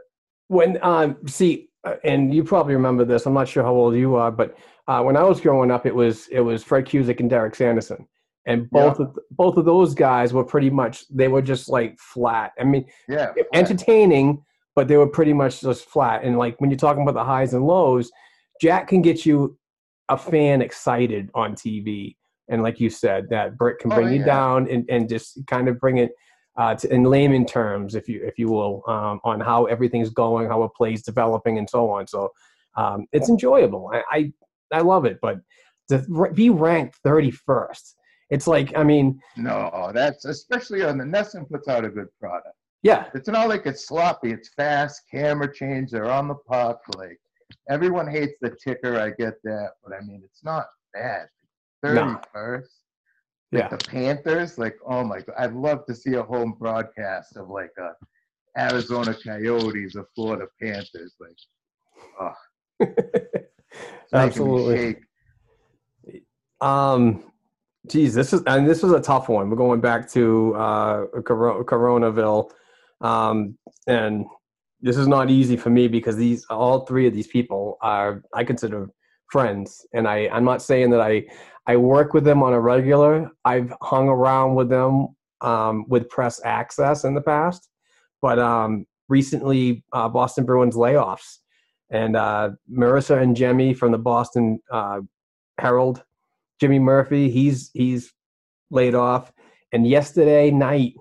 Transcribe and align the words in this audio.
When 0.52 0.78
um, 0.82 1.16
see, 1.28 1.70
uh, 1.86 1.96
and 2.04 2.36
you 2.36 2.44
probably 2.44 2.74
remember 2.74 3.06
this. 3.06 3.26
I'm 3.26 3.34
not 3.34 3.48
sure 3.48 3.64
how 3.64 3.74
old 3.74 3.96
you 3.96 4.16
are, 4.16 4.32
but 4.32 4.58
uh, 4.90 5.02
when 5.02 5.16
I 5.16 5.24
was 5.24 5.40
growing 5.40 5.72
up, 5.72 5.86
it 5.86 5.96
was 5.96 6.28
it 6.28 6.42
was 6.42 6.62
Fred 6.62 6.86
Cusick 6.86 7.22
and 7.22 7.30
Derek 7.30 7.56
Sanderson, 7.56 8.06
and 8.46 8.70
both 8.70 9.00
of 9.00 9.18
both 9.32 9.56
of 9.56 9.64
those 9.64 9.94
guys 9.94 10.34
were 10.34 10.44
pretty 10.44 10.70
much 10.70 11.06
they 11.10 11.30
were 11.30 11.42
just 11.42 11.70
like 11.70 11.98
flat. 12.00 12.52
I 12.60 12.66
mean, 12.66 12.86
Yeah. 13.08 13.32
entertaining, 13.54 14.44
but 14.76 14.90
they 14.90 14.98
were 14.98 15.08
pretty 15.08 15.32
much 15.32 15.62
just 15.62 15.86
flat. 15.86 16.26
And 16.26 16.38
like 16.38 16.60
when 16.60 16.70
you're 16.70 16.78
talking 16.78 17.04
about 17.04 17.16
the 17.16 17.24
highs 17.24 17.54
and 17.54 17.66
lows, 17.66 18.12
Jack 18.60 18.90
can 18.90 19.02
get 19.02 19.26
you 19.26 19.58
a 20.10 20.18
fan 20.18 20.62
excited 20.62 21.30
on 21.34 21.56
TV. 21.56 22.18
And 22.50 22.62
like 22.62 22.82
you 22.82 22.90
said, 22.90 23.30
that 23.30 23.58
Brick 23.58 23.80
can 23.80 23.94
Oh, 23.94 23.96
bring 23.96 24.12
you 24.12 24.26
down 24.26 24.70
and, 24.70 24.84
and 24.90 25.08
just 25.08 25.40
kind 25.48 25.70
of 25.70 25.80
bring 25.80 26.00
it 26.00 26.12
uh, 26.58 26.76
to, 26.76 26.94
in 26.94 27.04
layman 27.04 27.46
terms, 27.46 27.96
if 27.96 28.08
you 28.10 28.22
if 28.24 28.38
you 28.38 28.50
will, 28.50 28.84
um, 28.88 29.20
on 29.24 29.40
how 29.40 29.66
everything's 29.66 30.10
going, 30.10 30.48
how 30.48 30.64
a 30.64 30.70
play's 30.70 31.02
developing, 31.04 31.58
and 31.58 31.70
so 31.70 31.90
on. 31.90 32.08
So 32.08 32.30
um, 32.78 33.06
it's 33.12 33.30
enjoyable. 33.30 33.92
I, 33.94 34.04
I 34.12 34.34
I 34.74 34.82
love 34.82 35.06
it, 35.06 35.20
but 35.22 35.38
to 35.90 36.00
be 36.34 36.50
ranked 36.50 36.98
31st, 37.06 37.94
it's 38.30 38.48
like 38.48 38.78
I 38.78 38.84
mean, 38.84 39.20
No, 39.38 39.92
that's 39.94 40.26
especially 40.26 40.84
on 40.84 40.98
the 40.98 41.04
NESN 41.06 41.50
puts 41.50 41.68
out 41.68 41.84
a 41.86 41.90
good 41.90 42.08
product. 42.20 42.56
yeah, 42.84 43.08
It's 43.14 43.28
not 43.28 43.50
like 43.50 43.66
it's 43.66 43.88
sloppy. 43.88 44.32
It's 44.32 44.50
fast. 44.56 45.02
Camera 45.12 45.54
change. 45.54 45.92
They're 45.92 46.10
on 46.12 46.28
the 46.28 46.36
puck. 46.36 46.80
Like 46.98 47.20
everyone 47.70 48.08
hates 48.10 48.34
the 48.42 48.56
ticker. 48.64 49.00
I 49.00 49.10
get 49.22 49.36
that, 49.44 49.72
but 49.84 49.94
I 49.94 50.02
mean, 50.06 50.22
it's 50.24 50.44
not 50.44 50.66
bad. 50.94 51.28
Thirty 51.84 51.96
No. 51.96 52.22
First. 53.52 53.64
Yeah. 53.64 53.68
The 53.70 53.78
Panthers, 53.78 54.58
like, 54.58 54.78
oh 54.86 55.04
my 55.04 55.22
god, 55.22 55.36
I'd 55.38 55.54
love 55.54 55.86
to 55.88 55.96
see 55.96 56.16
a 56.16 56.24
home 56.24 56.56
broadcast 56.58 57.36
of 57.38 57.50
like 57.50 57.72
a 57.78 57.92
Arizona 58.58 59.14
Coyotes 59.14 59.96
or 59.96 60.08
Florida 60.16 60.48
Panthers. 60.62 61.16
Like, 61.20 61.38
oh, 62.20 62.34
it's 62.80 64.14
making 64.14 64.46
me 64.46 64.60
absolutely. 64.68 64.96
Um, 66.60 67.32
geez, 67.88 68.14
this 68.14 68.34
is 68.34 68.44
and 68.46 68.68
this 68.68 68.84
was 68.84 68.92
a 68.92 69.02
tough 69.02 69.30
one. 69.30 69.50
We're 69.50 69.56
going 69.56 69.82
back 69.82 70.10
to 70.12 70.56
uh, 70.56 71.06
Coro- 71.26 71.64
Coronaville, 71.64 72.52
um, 73.02 73.58
and 73.88 74.26
this 74.82 74.98
is 74.98 75.08
not 75.08 75.30
easy 75.30 75.58
for 75.58 75.70
me 75.70 75.88
because 75.88 76.16
these 76.16 76.46
all 76.50 76.86
three 76.86 77.08
of 77.08 77.14
these 77.14 77.28
people 77.28 77.78
are 77.82 78.24
I 78.34 78.44
consider 78.44 78.90
friends, 79.32 79.86
and 79.94 80.08
I 80.08 80.30
I'm 80.32 80.44
not 80.44 80.62
saying 80.62 80.92
that 80.92 81.02
I 81.02 81.26
I 81.68 81.78
work 81.78 82.14
with 82.14 82.24
them 82.24 82.44
on 82.44 82.54
a 82.54 82.60
regular. 82.60 83.30
I've 83.46 83.74
hung 83.82 84.10
around 84.10 84.56
with 84.56 84.70
them 84.70 85.10
um, 85.42 85.86
with 85.88 86.10
press 86.10 86.42
access 86.44 87.04
in 87.04 87.14
the 87.14 87.22
past, 87.22 87.70
but 88.22 88.40
um, 88.40 88.86
recently 89.10 89.84
uh, 89.94 90.10
Boston 90.10 90.46
Bruins 90.46 90.76
layoffs, 90.76 91.38
and 91.90 92.16
uh, 92.16 92.52
Marisa 92.72 93.18
Ingemi 93.18 93.76
from 93.76 93.92
the 93.92 93.98
Boston 93.98 94.60
uh, 94.72 95.02
Herald 95.58 96.04
Jimmy 96.62 96.78
Murphy, 96.78 97.30
he's 97.30 97.72
he's 97.74 98.14
laid 98.70 98.94
off. 98.94 99.34
And 99.74 99.88
yesterday 99.88 100.52
night, 100.52 100.94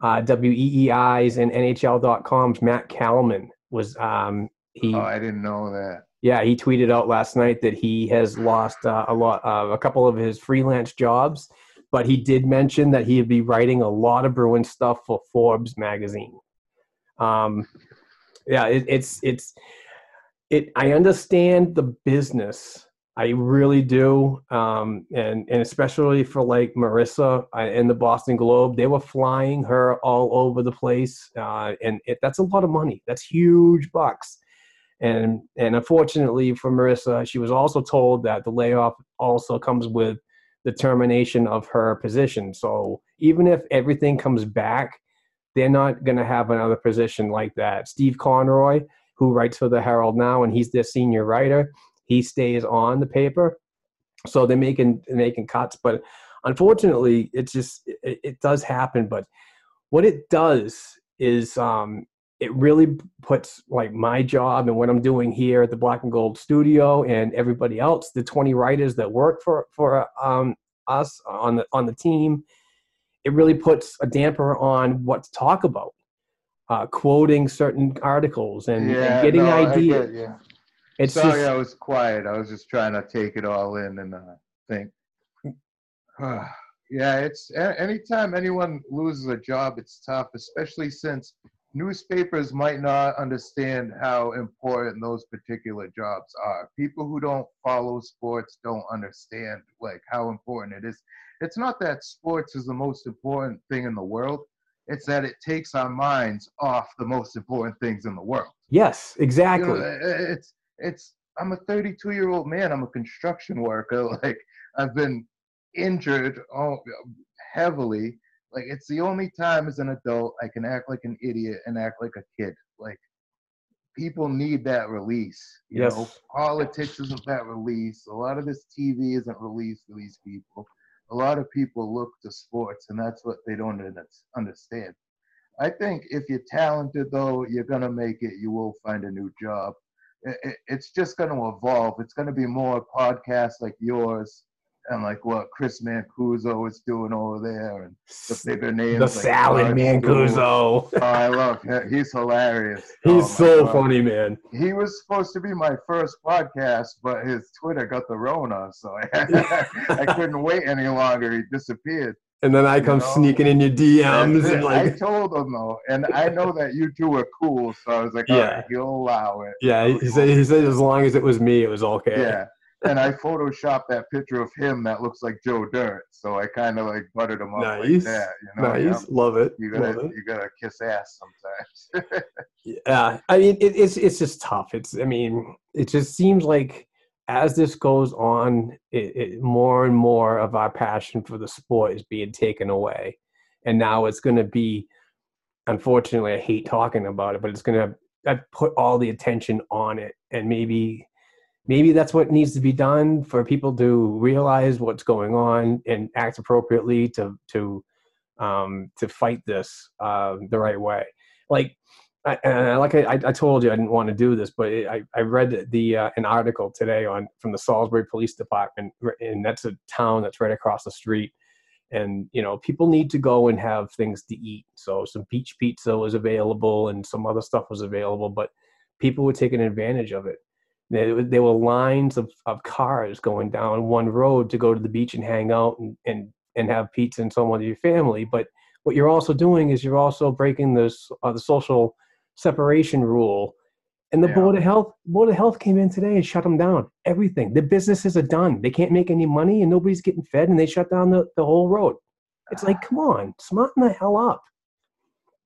uh, 0.00 0.22
WEEI's 0.22 1.38
and 1.38 1.50
NHL.com's 1.50 2.62
Matt 2.62 2.88
Kalman 2.88 3.50
was 3.70 3.96
um, 3.96 4.48
he 4.74 4.94
Oh, 4.94 5.00
I 5.00 5.18
didn't 5.18 5.42
know 5.42 5.72
that. 5.72 6.04
Yeah 6.22 6.42
he 6.42 6.56
tweeted 6.56 6.90
out 6.90 7.08
last 7.08 7.36
night 7.36 7.60
that 7.60 7.74
he 7.74 8.08
has 8.08 8.38
lost 8.38 8.86
uh, 8.86 9.04
a 9.08 9.14
lot 9.14 9.44
uh, 9.44 9.72
a 9.72 9.78
couple 9.78 10.08
of 10.08 10.16
his 10.16 10.38
freelance 10.38 10.92
jobs 10.94 11.50
but 11.92 12.06
he 12.06 12.16
did 12.16 12.46
mention 12.46 12.90
that 12.90 13.06
he'd 13.06 13.28
be 13.28 13.42
writing 13.42 13.82
a 13.82 13.88
lot 13.88 14.24
of 14.24 14.34
Bruin 14.34 14.64
stuff 14.64 15.00
for 15.06 15.20
Forbes 15.30 15.76
magazine. 15.76 16.32
Um, 17.18 17.68
yeah, 18.46 18.66
it, 18.66 18.84
it's 18.88 19.20
it's 19.22 19.54
it. 20.50 20.72
I 20.74 20.92
understand 20.92 21.74
the 21.74 21.94
business. 22.04 22.86
I 23.14 23.28
really 23.28 23.82
do, 23.82 24.40
um, 24.50 25.06
and 25.14 25.46
and 25.50 25.60
especially 25.60 26.24
for 26.24 26.42
like 26.42 26.72
Marisa 26.74 27.44
uh, 27.54 27.60
in 27.60 27.86
the 27.86 27.94
Boston 27.94 28.36
Globe, 28.36 28.74
they 28.74 28.86
were 28.86 28.98
flying 28.98 29.62
her 29.64 29.98
all 29.98 30.30
over 30.32 30.62
the 30.62 30.72
place, 30.72 31.30
uh, 31.36 31.74
and 31.84 32.00
it, 32.06 32.18
that's 32.22 32.38
a 32.38 32.44
lot 32.44 32.64
of 32.64 32.70
money. 32.70 33.02
That's 33.06 33.22
huge 33.22 33.92
bucks, 33.92 34.38
and 35.02 35.40
and 35.56 35.74
unfortunately 35.76 36.54
for 36.54 36.70
Marisa, 36.70 37.28
she 37.28 37.38
was 37.38 37.50
also 37.50 37.82
told 37.82 38.22
that 38.22 38.44
the 38.44 38.50
layoff 38.50 38.94
also 39.18 39.58
comes 39.58 39.88
with 39.88 40.18
the 40.64 40.72
termination 40.72 41.46
of 41.48 41.66
her 41.66 41.96
position. 41.96 42.54
So 42.54 43.02
even 43.18 43.48
if 43.48 43.62
everything 43.72 44.16
comes 44.16 44.44
back, 44.44 45.00
they're 45.56 45.68
not 45.68 46.04
going 46.04 46.18
to 46.18 46.24
have 46.24 46.50
another 46.50 46.76
position 46.76 47.30
like 47.30 47.52
that. 47.56 47.88
Steve 47.88 48.16
Conroy, 48.16 48.82
who 49.16 49.32
writes 49.32 49.58
for 49.58 49.68
the 49.68 49.82
Herald 49.82 50.16
now, 50.16 50.44
and 50.44 50.52
he's 50.52 50.70
their 50.70 50.84
senior 50.84 51.24
writer, 51.24 51.72
he 52.06 52.22
stays 52.22 52.64
on 52.64 53.00
the 53.00 53.06
paper. 53.06 53.58
So 54.28 54.46
they're 54.46 54.56
making 54.56 55.02
making 55.08 55.48
cuts, 55.48 55.76
but 55.82 56.02
unfortunately, 56.44 57.28
it's 57.32 57.50
just 57.50 57.82
it, 57.86 58.20
it 58.22 58.40
does 58.40 58.62
happen. 58.62 59.08
But 59.08 59.24
what 59.90 60.04
it 60.04 60.28
does 60.30 60.80
is 61.18 61.58
um, 61.58 62.06
it 62.42 62.52
really 62.54 62.98
puts 63.22 63.62
like 63.68 63.92
my 63.92 64.20
job 64.20 64.66
and 64.66 64.76
what 64.76 64.90
I'm 64.90 65.00
doing 65.00 65.30
here 65.30 65.62
at 65.62 65.70
the 65.70 65.76
Black 65.76 66.02
and 66.02 66.10
Gold 66.10 66.36
Studio 66.36 67.04
and 67.04 67.32
everybody 67.34 67.78
else, 67.78 68.10
the 68.10 68.24
20 68.24 68.52
writers 68.52 68.96
that 68.96 69.10
work 69.10 69.40
for 69.44 69.68
for 69.70 70.08
um, 70.20 70.56
us 70.88 71.20
on 71.24 71.54
the 71.54 71.66
on 71.72 71.86
the 71.86 71.94
team, 71.94 72.42
it 73.24 73.32
really 73.32 73.54
puts 73.54 73.96
a 74.00 74.08
damper 74.08 74.56
on 74.58 75.04
what 75.04 75.22
to 75.22 75.30
talk 75.30 75.62
about. 75.62 75.94
Uh, 76.68 76.86
quoting 76.86 77.46
certain 77.46 77.94
articles 78.02 78.66
and, 78.66 78.90
Yeah, 78.90 79.18
and 79.18 79.22
getting 79.22 79.44
no, 79.44 79.68
ideas. 79.68 80.10
get 80.10 80.14
you. 80.20 80.34
It's 80.98 81.14
Sorry, 81.14 81.42
just, 81.42 81.50
I 81.50 81.54
was 81.54 81.74
quiet. 81.74 82.26
I 82.26 82.36
was 82.36 82.48
just 82.48 82.68
trying 82.68 82.94
to 82.94 83.06
take 83.06 83.36
it 83.36 83.44
all 83.44 83.76
in 83.76 84.00
and 84.00 84.14
uh, 84.14 84.34
think. 84.68 84.90
yeah, 86.90 87.18
it's 87.20 87.52
anytime 87.54 88.34
anyone 88.34 88.80
loses 88.90 89.26
a 89.26 89.36
job, 89.36 89.78
it's 89.78 90.00
tough, 90.00 90.28
especially 90.34 90.90
since 90.90 91.34
newspapers 91.74 92.52
might 92.52 92.80
not 92.80 93.16
understand 93.16 93.92
how 94.00 94.32
important 94.32 95.00
those 95.00 95.24
particular 95.26 95.88
jobs 95.94 96.34
are. 96.44 96.68
People 96.78 97.06
who 97.06 97.20
don't 97.20 97.46
follow 97.64 98.00
sports 98.00 98.58
don't 98.62 98.84
understand 98.92 99.62
like 99.80 100.02
how 100.08 100.28
important 100.30 100.74
it 100.84 100.86
is. 100.86 101.02
It's 101.40 101.56
not 101.58 101.80
that 101.80 102.04
sports 102.04 102.54
is 102.54 102.66
the 102.66 102.74
most 102.74 103.06
important 103.06 103.60
thing 103.70 103.84
in 103.84 103.94
the 103.94 104.02
world. 104.02 104.40
It's 104.88 105.06
that 105.06 105.24
it 105.24 105.34
takes 105.46 105.74
our 105.74 105.88
minds 105.88 106.50
off 106.60 106.88
the 106.98 107.06
most 107.06 107.36
important 107.36 107.78
things 107.80 108.04
in 108.04 108.14
the 108.14 108.22
world. 108.22 108.52
yes, 108.68 109.14
You 109.18 109.24
exactly. 109.24 109.68
know, 109.68 109.84
i- 109.84 110.06
i- 110.08 110.32
it's 110.34 110.54
it's. 110.78 111.14
I'm 111.38 111.52
a 111.52 111.56
32 111.56 112.10
year 112.10 112.28
old 112.28 112.46
man. 112.46 112.72
I'm 112.72 112.82
a 112.82 112.86
construction 112.88 113.62
worker. 113.62 114.02
Like 114.22 114.38
I've 114.76 114.94
been 114.94 115.26
injured 115.74 116.40
all, 116.54 116.82
heavily. 117.52 118.18
Like 118.52 118.64
it's 118.68 118.86
the 118.88 119.00
only 119.00 119.30
time 119.38 119.68
as 119.68 119.78
an 119.78 119.90
adult 119.90 120.34
I 120.42 120.48
can 120.48 120.64
act 120.64 120.88
like 120.88 121.00
an 121.04 121.16
idiot 121.22 121.58
and 121.66 121.78
act 121.78 121.96
like 122.00 122.12
a 122.16 122.42
kid. 122.42 122.54
Like 122.78 122.98
people 123.96 124.28
need 124.28 124.64
that 124.64 124.88
release. 124.88 125.42
You 125.70 125.82
know, 125.82 126.12
Yes. 126.12 126.20
politics 126.34 126.98
isn't 127.00 127.24
that 127.26 127.46
release. 127.46 128.06
A 128.08 128.14
lot 128.14 128.38
of 128.38 128.46
this 128.46 128.64
TV 128.78 129.14
isn't 129.16 129.40
released 129.40 129.86
to 129.86 129.94
these 129.96 130.18
people. 130.24 130.68
A 131.10 131.14
lot 131.14 131.38
of 131.38 131.50
people 131.50 131.94
look 131.94 132.10
to 132.22 132.30
sports, 132.30 132.86
and 132.88 132.98
that's 132.98 133.24
what 133.24 133.36
they 133.46 133.56
don't 133.56 133.82
understand. 134.36 134.94
I 135.60 135.70
think 135.70 136.04
if 136.10 136.24
you're 136.28 136.42
talented, 136.48 137.10
though, 137.12 137.46
you're 137.46 137.64
gonna 137.64 137.90
make 137.90 138.18
it. 138.20 138.34
You 138.40 138.50
will 138.50 138.74
find 138.82 139.04
a 139.04 139.10
new 139.10 139.30
job. 139.40 139.74
It, 140.22 140.36
it, 140.42 140.56
it's 140.68 140.90
just 140.92 141.16
gonna 141.16 141.48
evolve. 141.56 141.94
It's 142.00 142.14
gonna 142.14 142.32
be 142.32 142.46
more 142.46 142.84
podcasts 142.96 143.60
like 143.60 143.76
yours 143.80 144.44
and 144.90 145.02
like 145.02 145.24
what 145.24 145.50
Chris 145.50 145.82
Mancuso 145.82 146.68
is 146.68 146.82
doing 146.86 147.12
over 147.12 147.40
there, 147.40 147.84
and 147.84 147.96
the 148.28 148.42
bigger 148.44 148.72
names. 148.72 148.98
The 148.98 149.04
like 149.04 149.10
salad 149.10 149.66
Mancuso. 149.76 150.36
Oh, 150.38 150.90
I 151.00 151.28
love 151.28 151.62
him. 151.62 151.88
He's 151.92 152.12
hilarious. 152.12 152.82
He's 153.04 153.24
Oh, 153.24 153.26
so 153.26 153.64
God. 153.64 153.72
funny, 153.72 154.02
man. 154.02 154.38
He 154.52 154.72
was 154.72 155.00
supposed 155.02 155.32
to 155.34 155.40
be 155.40 155.54
my 155.54 155.76
first 155.86 156.16
podcast, 156.26 156.88
but 157.02 157.24
his 157.26 157.50
Twitter 157.60 157.86
got 157.86 158.08
the 158.08 158.16
Rona, 158.16 158.70
so 158.72 158.94
I, 159.12 159.66
I 159.88 160.14
couldn't 160.14 160.42
wait 160.42 160.62
any 160.66 160.88
longer. 160.88 161.32
He 161.32 161.42
disappeared. 161.52 162.16
And 162.44 162.52
then 162.52 162.66
I 162.66 162.80
come 162.80 162.98
know, 162.98 163.14
sneaking 163.14 163.46
in 163.46 163.60
your 163.60 163.70
DMs 163.70 164.44
and 164.52 164.64
it. 164.64 164.64
I 164.64 164.90
told 164.90 165.32
him 165.32 165.52
though, 165.52 165.78
and 165.88 166.06
I 166.12 166.28
know 166.28 166.50
that 166.52 166.74
you 166.74 166.90
two 166.96 167.14
are 167.14 167.26
cool, 167.40 167.72
so 167.72 167.92
I 167.92 168.02
was 168.02 168.14
like, 168.14 168.24
Yeah. 168.28 168.54
right, 168.56 168.64
he'll 168.68 168.82
allow 168.82 169.42
it. 169.42 169.54
yeah, 169.62 169.86
he 169.86 170.08
said, 170.08 170.28
he 170.28 170.42
said 170.42 170.64
as 170.64 170.76
long 170.76 171.04
as 171.04 171.14
it 171.14 171.22
was 171.22 171.38
me, 171.40 171.62
it 171.62 171.68
was 171.68 171.84
okay. 171.84 172.16
yeah. 172.18 172.46
And 172.84 172.98
I 172.98 173.12
photoshopped 173.12 173.84
that 173.90 174.10
picture 174.10 174.40
of 174.40 174.50
him 174.56 174.82
that 174.84 175.02
looks 175.02 175.22
like 175.22 175.38
Joe 175.44 175.66
Dirt, 175.66 176.02
so 176.10 176.38
I 176.38 176.46
kind 176.46 176.78
of 176.78 176.86
like 176.86 177.04
buttered 177.14 177.40
him 177.40 177.54
up 177.54 177.60
like 177.62 177.80
that. 178.02 178.30
You 178.56 178.62
know, 178.62 178.72
nice, 178.72 178.82
yeah. 178.82 178.98
love 179.08 179.36
it, 179.36 179.54
You 179.58 179.72
love 179.72 179.94
gotta, 179.96 180.06
it. 180.06 180.12
you 180.16 180.24
gotta 180.24 180.48
kiss 180.60 180.80
ass 180.80 181.20
sometimes. 181.20 182.22
Yeah, 182.64 183.18
I 183.28 183.38
mean, 183.38 183.56
it, 183.60 183.74
it's 183.74 183.96
it's 183.96 184.20
just 184.20 184.40
tough. 184.40 184.72
It's, 184.72 184.96
I 184.96 185.04
mean, 185.04 185.56
it 185.74 185.88
just 185.88 186.14
seems 186.14 186.44
like 186.44 186.86
as 187.26 187.56
this 187.56 187.74
goes 187.74 188.12
on, 188.12 188.78
it, 188.92 189.16
it, 189.16 189.42
more 189.42 189.84
and 189.84 189.96
more 189.96 190.38
of 190.38 190.54
our 190.54 190.70
passion 190.70 191.22
for 191.22 191.38
the 191.38 191.48
sport 191.48 191.96
is 191.96 192.04
being 192.04 192.30
taken 192.30 192.70
away, 192.70 193.18
and 193.66 193.78
now 193.78 194.06
it's 194.06 194.20
going 194.20 194.36
to 194.36 194.44
be. 194.44 194.86
Unfortunately, 195.66 196.34
I 196.34 196.38
hate 196.38 196.66
talking 196.66 197.06
about 197.06 197.34
it, 197.34 197.42
but 197.42 197.50
it's 197.50 197.62
going 197.62 197.78
to 197.78 197.96
I 198.26 198.40
put 198.52 198.72
all 198.76 198.98
the 198.98 199.10
attention 199.10 199.60
on 199.70 199.98
it, 199.98 200.14
and 200.30 200.48
maybe, 200.48 201.06
maybe 201.66 201.92
that's 201.92 202.14
what 202.14 202.30
needs 202.30 202.52
to 202.54 202.60
be 202.60 202.72
done 202.72 203.22
for 203.24 203.44
people 203.44 203.74
to 203.76 204.06
realize 204.18 204.80
what's 204.80 205.02
going 205.02 205.34
on 205.34 205.82
and 205.86 206.08
act 206.16 206.38
appropriately 206.38 207.08
to 207.10 207.38
to 207.52 207.84
um, 208.38 208.90
to 208.98 209.08
fight 209.08 209.40
this 209.46 209.90
uh, 210.00 210.36
the 210.50 210.58
right 210.58 210.80
way. 210.80 211.04
Like 211.48 211.76
I, 212.24 212.76
like 212.76 212.94
I, 212.94 213.18
I 213.24 213.32
told 213.32 213.64
you, 213.64 213.72
I 213.72 213.76
didn't 213.76 213.90
want 213.90 214.08
to 214.08 214.14
do 214.14 214.36
this, 214.36 214.50
but 214.56 214.68
it, 214.68 214.86
I, 214.86 215.02
I 215.14 215.20
read 215.20 215.66
the 215.70 215.96
uh, 215.96 216.10
an 216.16 216.24
article 216.24 216.72
today 216.74 217.04
on 217.04 217.26
from 217.40 217.50
the 217.50 217.58
Salisbury 217.58 218.06
Police 218.08 218.34
Department, 218.34 218.92
and 219.20 219.44
that's 219.44 219.64
a 219.64 219.76
town 219.90 220.22
that's 220.22 220.40
right 220.40 220.52
across 220.52 220.84
the 220.84 220.90
street. 220.90 221.32
And 221.90 222.28
you 222.32 222.40
know, 222.40 222.58
people 222.58 222.86
need 222.86 223.10
to 223.10 223.18
go 223.18 223.48
and 223.48 223.58
have 223.58 223.90
things 223.92 224.22
to 224.24 224.36
eat. 224.36 224.64
So 224.76 225.04
some 225.04 225.24
beach 225.30 225.56
pizza 225.58 225.96
was 225.96 226.14
available, 226.14 226.88
and 226.88 227.04
some 227.04 227.26
other 227.26 227.42
stuff 227.42 227.64
was 227.68 227.80
available, 227.80 228.30
but 228.30 228.50
people 229.00 229.24
were 229.24 229.32
taking 229.32 229.60
advantage 229.60 230.12
of 230.12 230.26
it. 230.26 230.36
There, 230.92 231.24
there 231.24 231.42
were 231.42 231.52
lines 231.52 232.18
of, 232.18 232.30
of 232.44 232.62
cars 232.62 233.18
going 233.18 233.50
down 233.50 233.84
one 233.84 234.08
road 234.10 234.50
to 234.50 234.58
go 234.58 234.74
to 234.74 234.80
the 234.80 234.88
beach 234.90 235.14
and 235.14 235.24
hang 235.24 235.50
out 235.50 235.76
and, 235.80 235.96
and, 236.04 236.28
and 236.54 236.70
have 236.70 236.92
pizza 236.92 237.22
and 237.22 237.32
so 237.32 237.44
on 237.44 237.50
with 237.50 237.62
your 237.62 237.76
family. 237.76 238.24
But 238.24 238.46
what 238.82 238.94
you're 238.94 239.08
also 239.08 239.32
doing 239.32 239.70
is 239.70 239.82
you're 239.82 239.96
also 239.96 240.30
breaking 240.30 240.74
this 240.74 241.10
uh, 241.22 241.32
the 241.32 241.40
social 241.40 241.96
separation 242.36 243.02
rule. 243.02 243.54
And 244.12 244.22
the 244.22 244.28
Yeah. 244.28 244.34
board 244.34 244.56
of 244.56 244.62
health 244.62 244.92
board 245.06 245.30
of 245.30 245.34
health 245.34 245.58
came 245.58 245.78
in 245.78 245.88
today 245.88 246.14
and 246.16 246.26
shut 246.26 246.42
them 246.42 246.58
down. 246.58 246.90
Everything. 247.06 247.54
The 247.54 247.62
businesses 247.62 248.14
are 248.18 248.28
done. 248.40 248.60
They 248.60 248.70
can't 248.70 248.92
make 248.92 249.10
any 249.10 249.24
money 249.24 249.62
and 249.62 249.70
nobody's 249.70 250.02
getting 250.02 250.24
fed 250.24 250.50
and 250.50 250.58
they 250.60 250.66
shut 250.66 250.90
down 250.90 251.10
the, 251.10 251.24
the 251.36 251.44
whole 251.44 251.68
road. 251.70 251.96
It's 252.50 252.62
like, 252.64 252.82
come 252.82 252.98
on, 252.98 253.32
smarten 253.40 253.82
the 253.82 253.92
hell 253.94 254.18
up. 254.18 254.42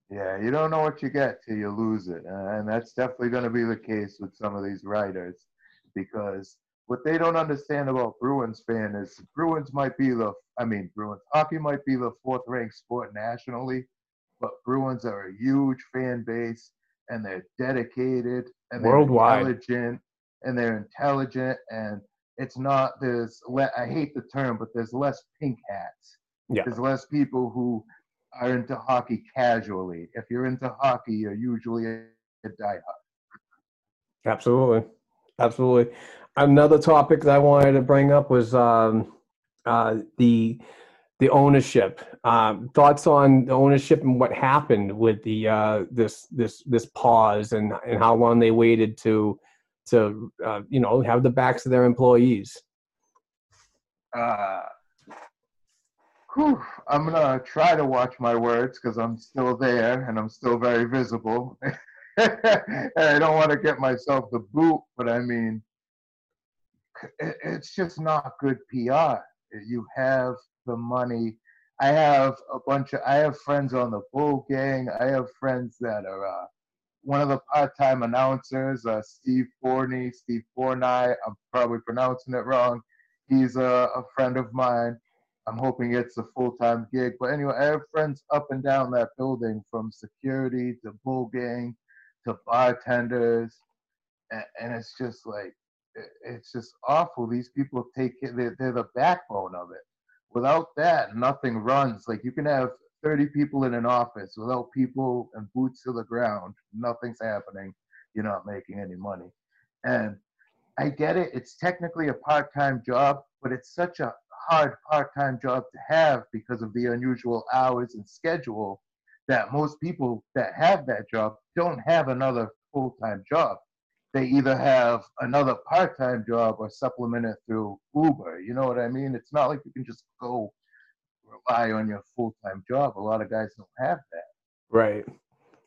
Yeah, 0.08 0.40
you 0.40 0.50
don't 0.50 0.70
know 0.70 0.82
what 0.82 1.02
you 1.02 1.10
get 1.10 1.42
till 1.44 1.56
you 1.56 1.70
lose 1.70 2.08
it, 2.08 2.22
and 2.24 2.68
that's 2.68 2.92
definitely 2.92 3.30
going 3.30 3.44
to 3.44 3.50
be 3.50 3.64
the 3.64 3.76
case 3.76 4.18
with 4.20 4.34
some 4.36 4.54
of 4.54 4.62
these 4.64 4.84
writers, 4.84 5.46
because 5.94 6.56
what 6.86 7.00
they 7.04 7.18
don't 7.18 7.36
understand 7.36 7.88
about 7.88 8.14
Bruins 8.20 8.62
fan 8.66 8.94
is 8.94 9.20
Bruins 9.34 9.72
might 9.72 9.98
be 9.98 10.10
the, 10.10 10.32
I 10.58 10.64
mean 10.64 10.90
Bruins 10.94 11.22
hockey 11.32 11.58
might 11.58 11.84
be 11.84 11.96
the 11.96 12.12
fourth 12.22 12.42
ranked 12.46 12.76
sport 12.76 13.12
nationally, 13.14 13.84
but 14.40 14.50
Bruins 14.64 15.04
are 15.04 15.28
a 15.28 15.36
huge 15.40 15.82
fan 15.92 16.22
base, 16.24 16.70
and 17.08 17.24
they're 17.24 17.46
dedicated 17.58 18.44
and 18.70 18.84
they're 18.84 19.00
intelligent, 19.00 20.00
and 20.44 20.56
they're 20.56 20.76
intelligent, 20.76 21.58
and 21.70 22.00
it's 22.38 22.58
not 22.58 22.92
there's 23.00 23.42
I 23.76 23.86
hate 23.86 24.14
the 24.14 24.22
term, 24.32 24.56
but 24.56 24.68
there's 24.72 24.92
less 24.92 25.20
pink 25.40 25.58
hats. 25.68 26.18
Yeah. 26.48 26.62
There's 26.64 26.78
less 26.78 27.06
people 27.06 27.50
who 27.50 27.84
are 28.40 28.54
into 28.54 28.76
hockey 28.76 29.24
casually. 29.34 30.08
If 30.14 30.24
you're 30.30 30.46
into 30.46 30.74
hockey, 30.80 31.14
you're 31.14 31.34
usually 31.34 31.86
a 31.86 32.48
diehard. 32.60 32.80
Absolutely, 34.24 34.88
absolutely. 35.38 35.94
Another 36.36 36.78
topic 36.78 37.22
that 37.22 37.34
I 37.34 37.38
wanted 37.38 37.72
to 37.72 37.82
bring 37.82 38.12
up 38.12 38.30
was 38.30 38.54
um, 38.54 39.12
uh, 39.64 39.98
the 40.18 40.60
the 41.18 41.30
ownership. 41.30 42.02
Um, 42.24 42.68
thoughts 42.74 43.06
on 43.06 43.46
the 43.46 43.52
ownership 43.52 44.02
and 44.02 44.20
what 44.20 44.32
happened 44.32 44.92
with 44.96 45.22
the 45.22 45.48
uh, 45.48 45.84
this 45.90 46.26
this 46.30 46.62
this 46.64 46.86
pause 46.86 47.52
and 47.52 47.72
and 47.86 47.98
how 47.98 48.14
long 48.14 48.38
they 48.38 48.50
waited 48.50 48.98
to 48.98 49.38
to 49.86 50.32
uh, 50.44 50.60
you 50.68 50.80
know 50.80 51.00
have 51.00 51.22
the 51.22 51.30
backs 51.30 51.64
of 51.64 51.70
their 51.70 51.84
employees. 51.84 52.56
Uh, 54.16 54.60
Whew, 56.36 56.62
I'm 56.86 57.06
gonna 57.06 57.40
try 57.40 57.74
to 57.74 57.84
watch 57.86 58.20
my 58.20 58.34
words 58.34 58.78
because 58.78 58.98
I'm 58.98 59.16
still 59.16 59.56
there 59.56 60.06
and 60.06 60.18
I'm 60.18 60.28
still 60.28 60.58
very 60.58 60.84
visible. 60.84 61.58
and 61.62 62.92
I 62.98 63.18
don't 63.18 63.36
want 63.36 63.50
to 63.52 63.56
get 63.56 63.78
myself 63.78 64.26
the 64.30 64.40
boot, 64.40 64.82
but 64.98 65.08
I 65.08 65.20
mean, 65.20 65.62
it's 67.18 67.74
just 67.74 67.98
not 67.98 68.34
good 68.38 68.58
PR. 68.68 69.16
You 69.66 69.86
have 69.96 70.34
the 70.66 70.76
money. 70.76 71.36
I 71.80 71.86
have 71.88 72.34
a 72.52 72.58
bunch 72.66 72.92
of. 72.92 73.00
I 73.06 73.14
have 73.14 73.38
friends 73.40 73.72
on 73.72 73.90
the 73.90 74.02
Bull 74.12 74.44
Gang. 74.50 74.90
I 75.00 75.06
have 75.06 75.32
friends 75.40 75.78
that 75.80 76.04
are. 76.04 76.26
Uh, 76.26 76.46
one 77.02 77.20
of 77.20 77.28
the 77.28 77.38
part-time 77.54 78.02
announcers, 78.02 78.84
uh, 78.84 79.00
Steve 79.00 79.46
Forney, 79.62 80.10
Steve 80.10 80.42
Forney. 80.54 80.84
I'm 80.84 81.36
probably 81.52 81.78
pronouncing 81.86 82.34
it 82.34 82.44
wrong. 82.44 82.80
He's 83.28 83.54
a, 83.54 83.88
a 83.94 84.02
friend 84.14 84.36
of 84.36 84.52
mine. 84.52 84.98
I'm 85.48 85.58
hoping 85.58 85.94
it's 85.94 86.18
a 86.18 86.24
full-time 86.34 86.88
gig. 86.92 87.14
But 87.20 87.26
anyway, 87.26 87.54
I 87.58 87.64
have 87.66 87.82
friends 87.92 88.24
up 88.32 88.48
and 88.50 88.62
down 88.62 88.90
that 88.92 89.10
building, 89.16 89.62
from 89.70 89.92
security 89.92 90.76
to 90.84 90.92
Bull 91.04 91.30
Gang 91.32 91.76
to 92.26 92.36
bartenders, 92.46 93.56
and, 94.32 94.74
it's 94.74 94.94
just 94.98 95.26
like 95.26 95.54
it's 96.24 96.52
just 96.52 96.74
awful. 96.86 97.26
These 97.26 97.50
people 97.50 97.84
take 97.96 98.14
it; 98.22 98.36
they're, 98.36 98.72
the 98.72 98.88
backbone 98.94 99.54
of 99.54 99.70
it. 99.70 99.84
Without 100.34 100.68
that, 100.76 101.16
nothing 101.16 101.56
runs. 101.58 102.04
Like 102.08 102.24
you 102.24 102.32
can 102.32 102.44
have 102.46 102.70
30 103.04 103.26
people 103.26 103.64
in 103.64 103.74
an 103.74 103.86
office 103.86 104.34
without 104.36 104.72
people 104.72 105.30
and 105.34 105.46
boots 105.54 105.82
to 105.82 105.92
the 105.92 106.04
ground, 106.04 106.54
nothing's 106.76 107.18
happening. 107.22 107.72
You're 108.14 108.24
not 108.24 108.46
making 108.46 108.80
any 108.80 108.96
money. 108.96 109.30
And 109.84 110.16
I 110.78 110.88
get 110.90 111.16
it; 111.16 111.30
it's 111.32 111.56
technically 111.56 112.08
a 112.08 112.14
part-time 112.14 112.82
job, 112.84 113.22
but 113.42 113.52
it's 113.52 113.72
such 113.74 114.00
a 114.00 114.12
hard 114.48 114.74
part-time 114.90 115.38
job 115.42 115.64
to 115.72 115.78
have 115.88 116.22
because 116.32 116.62
of 116.62 116.72
the 116.74 116.86
unusual 116.86 117.44
hours 117.52 117.94
and 117.94 118.08
schedule 118.08 118.80
that 119.28 119.52
most 119.52 119.80
people 119.80 120.24
that 120.34 120.52
have 120.56 120.86
that 120.86 121.08
job 121.10 121.34
don't 121.56 121.78
have 121.80 122.08
another 122.08 122.48
full-time 122.72 123.22
job 123.28 123.56
they 124.16 124.24
either 124.24 124.56
have 124.56 125.02
another 125.20 125.56
part-time 125.68 126.24
job 126.26 126.56
or 126.58 126.70
supplement 126.70 127.26
it 127.26 127.36
through 127.46 127.78
Uber. 127.94 128.40
You 128.40 128.54
know 128.54 128.66
what 128.66 128.78
I 128.78 128.88
mean? 128.88 129.14
It's 129.14 129.30
not 129.30 129.50
like 129.50 129.60
you 129.66 129.72
can 129.72 129.84
just 129.84 130.04
go 130.18 130.54
rely 131.22 131.72
on 131.72 131.86
your 131.86 132.02
full-time 132.16 132.64
job. 132.66 132.96
A 132.96 133.00
lot 133.00 133.20
of 133.20 133.30
guys 133.30 133.48
don't 133.58 133.68
have 133.76 133.98
that. 134.12 134.24
Right. 134.70 135.04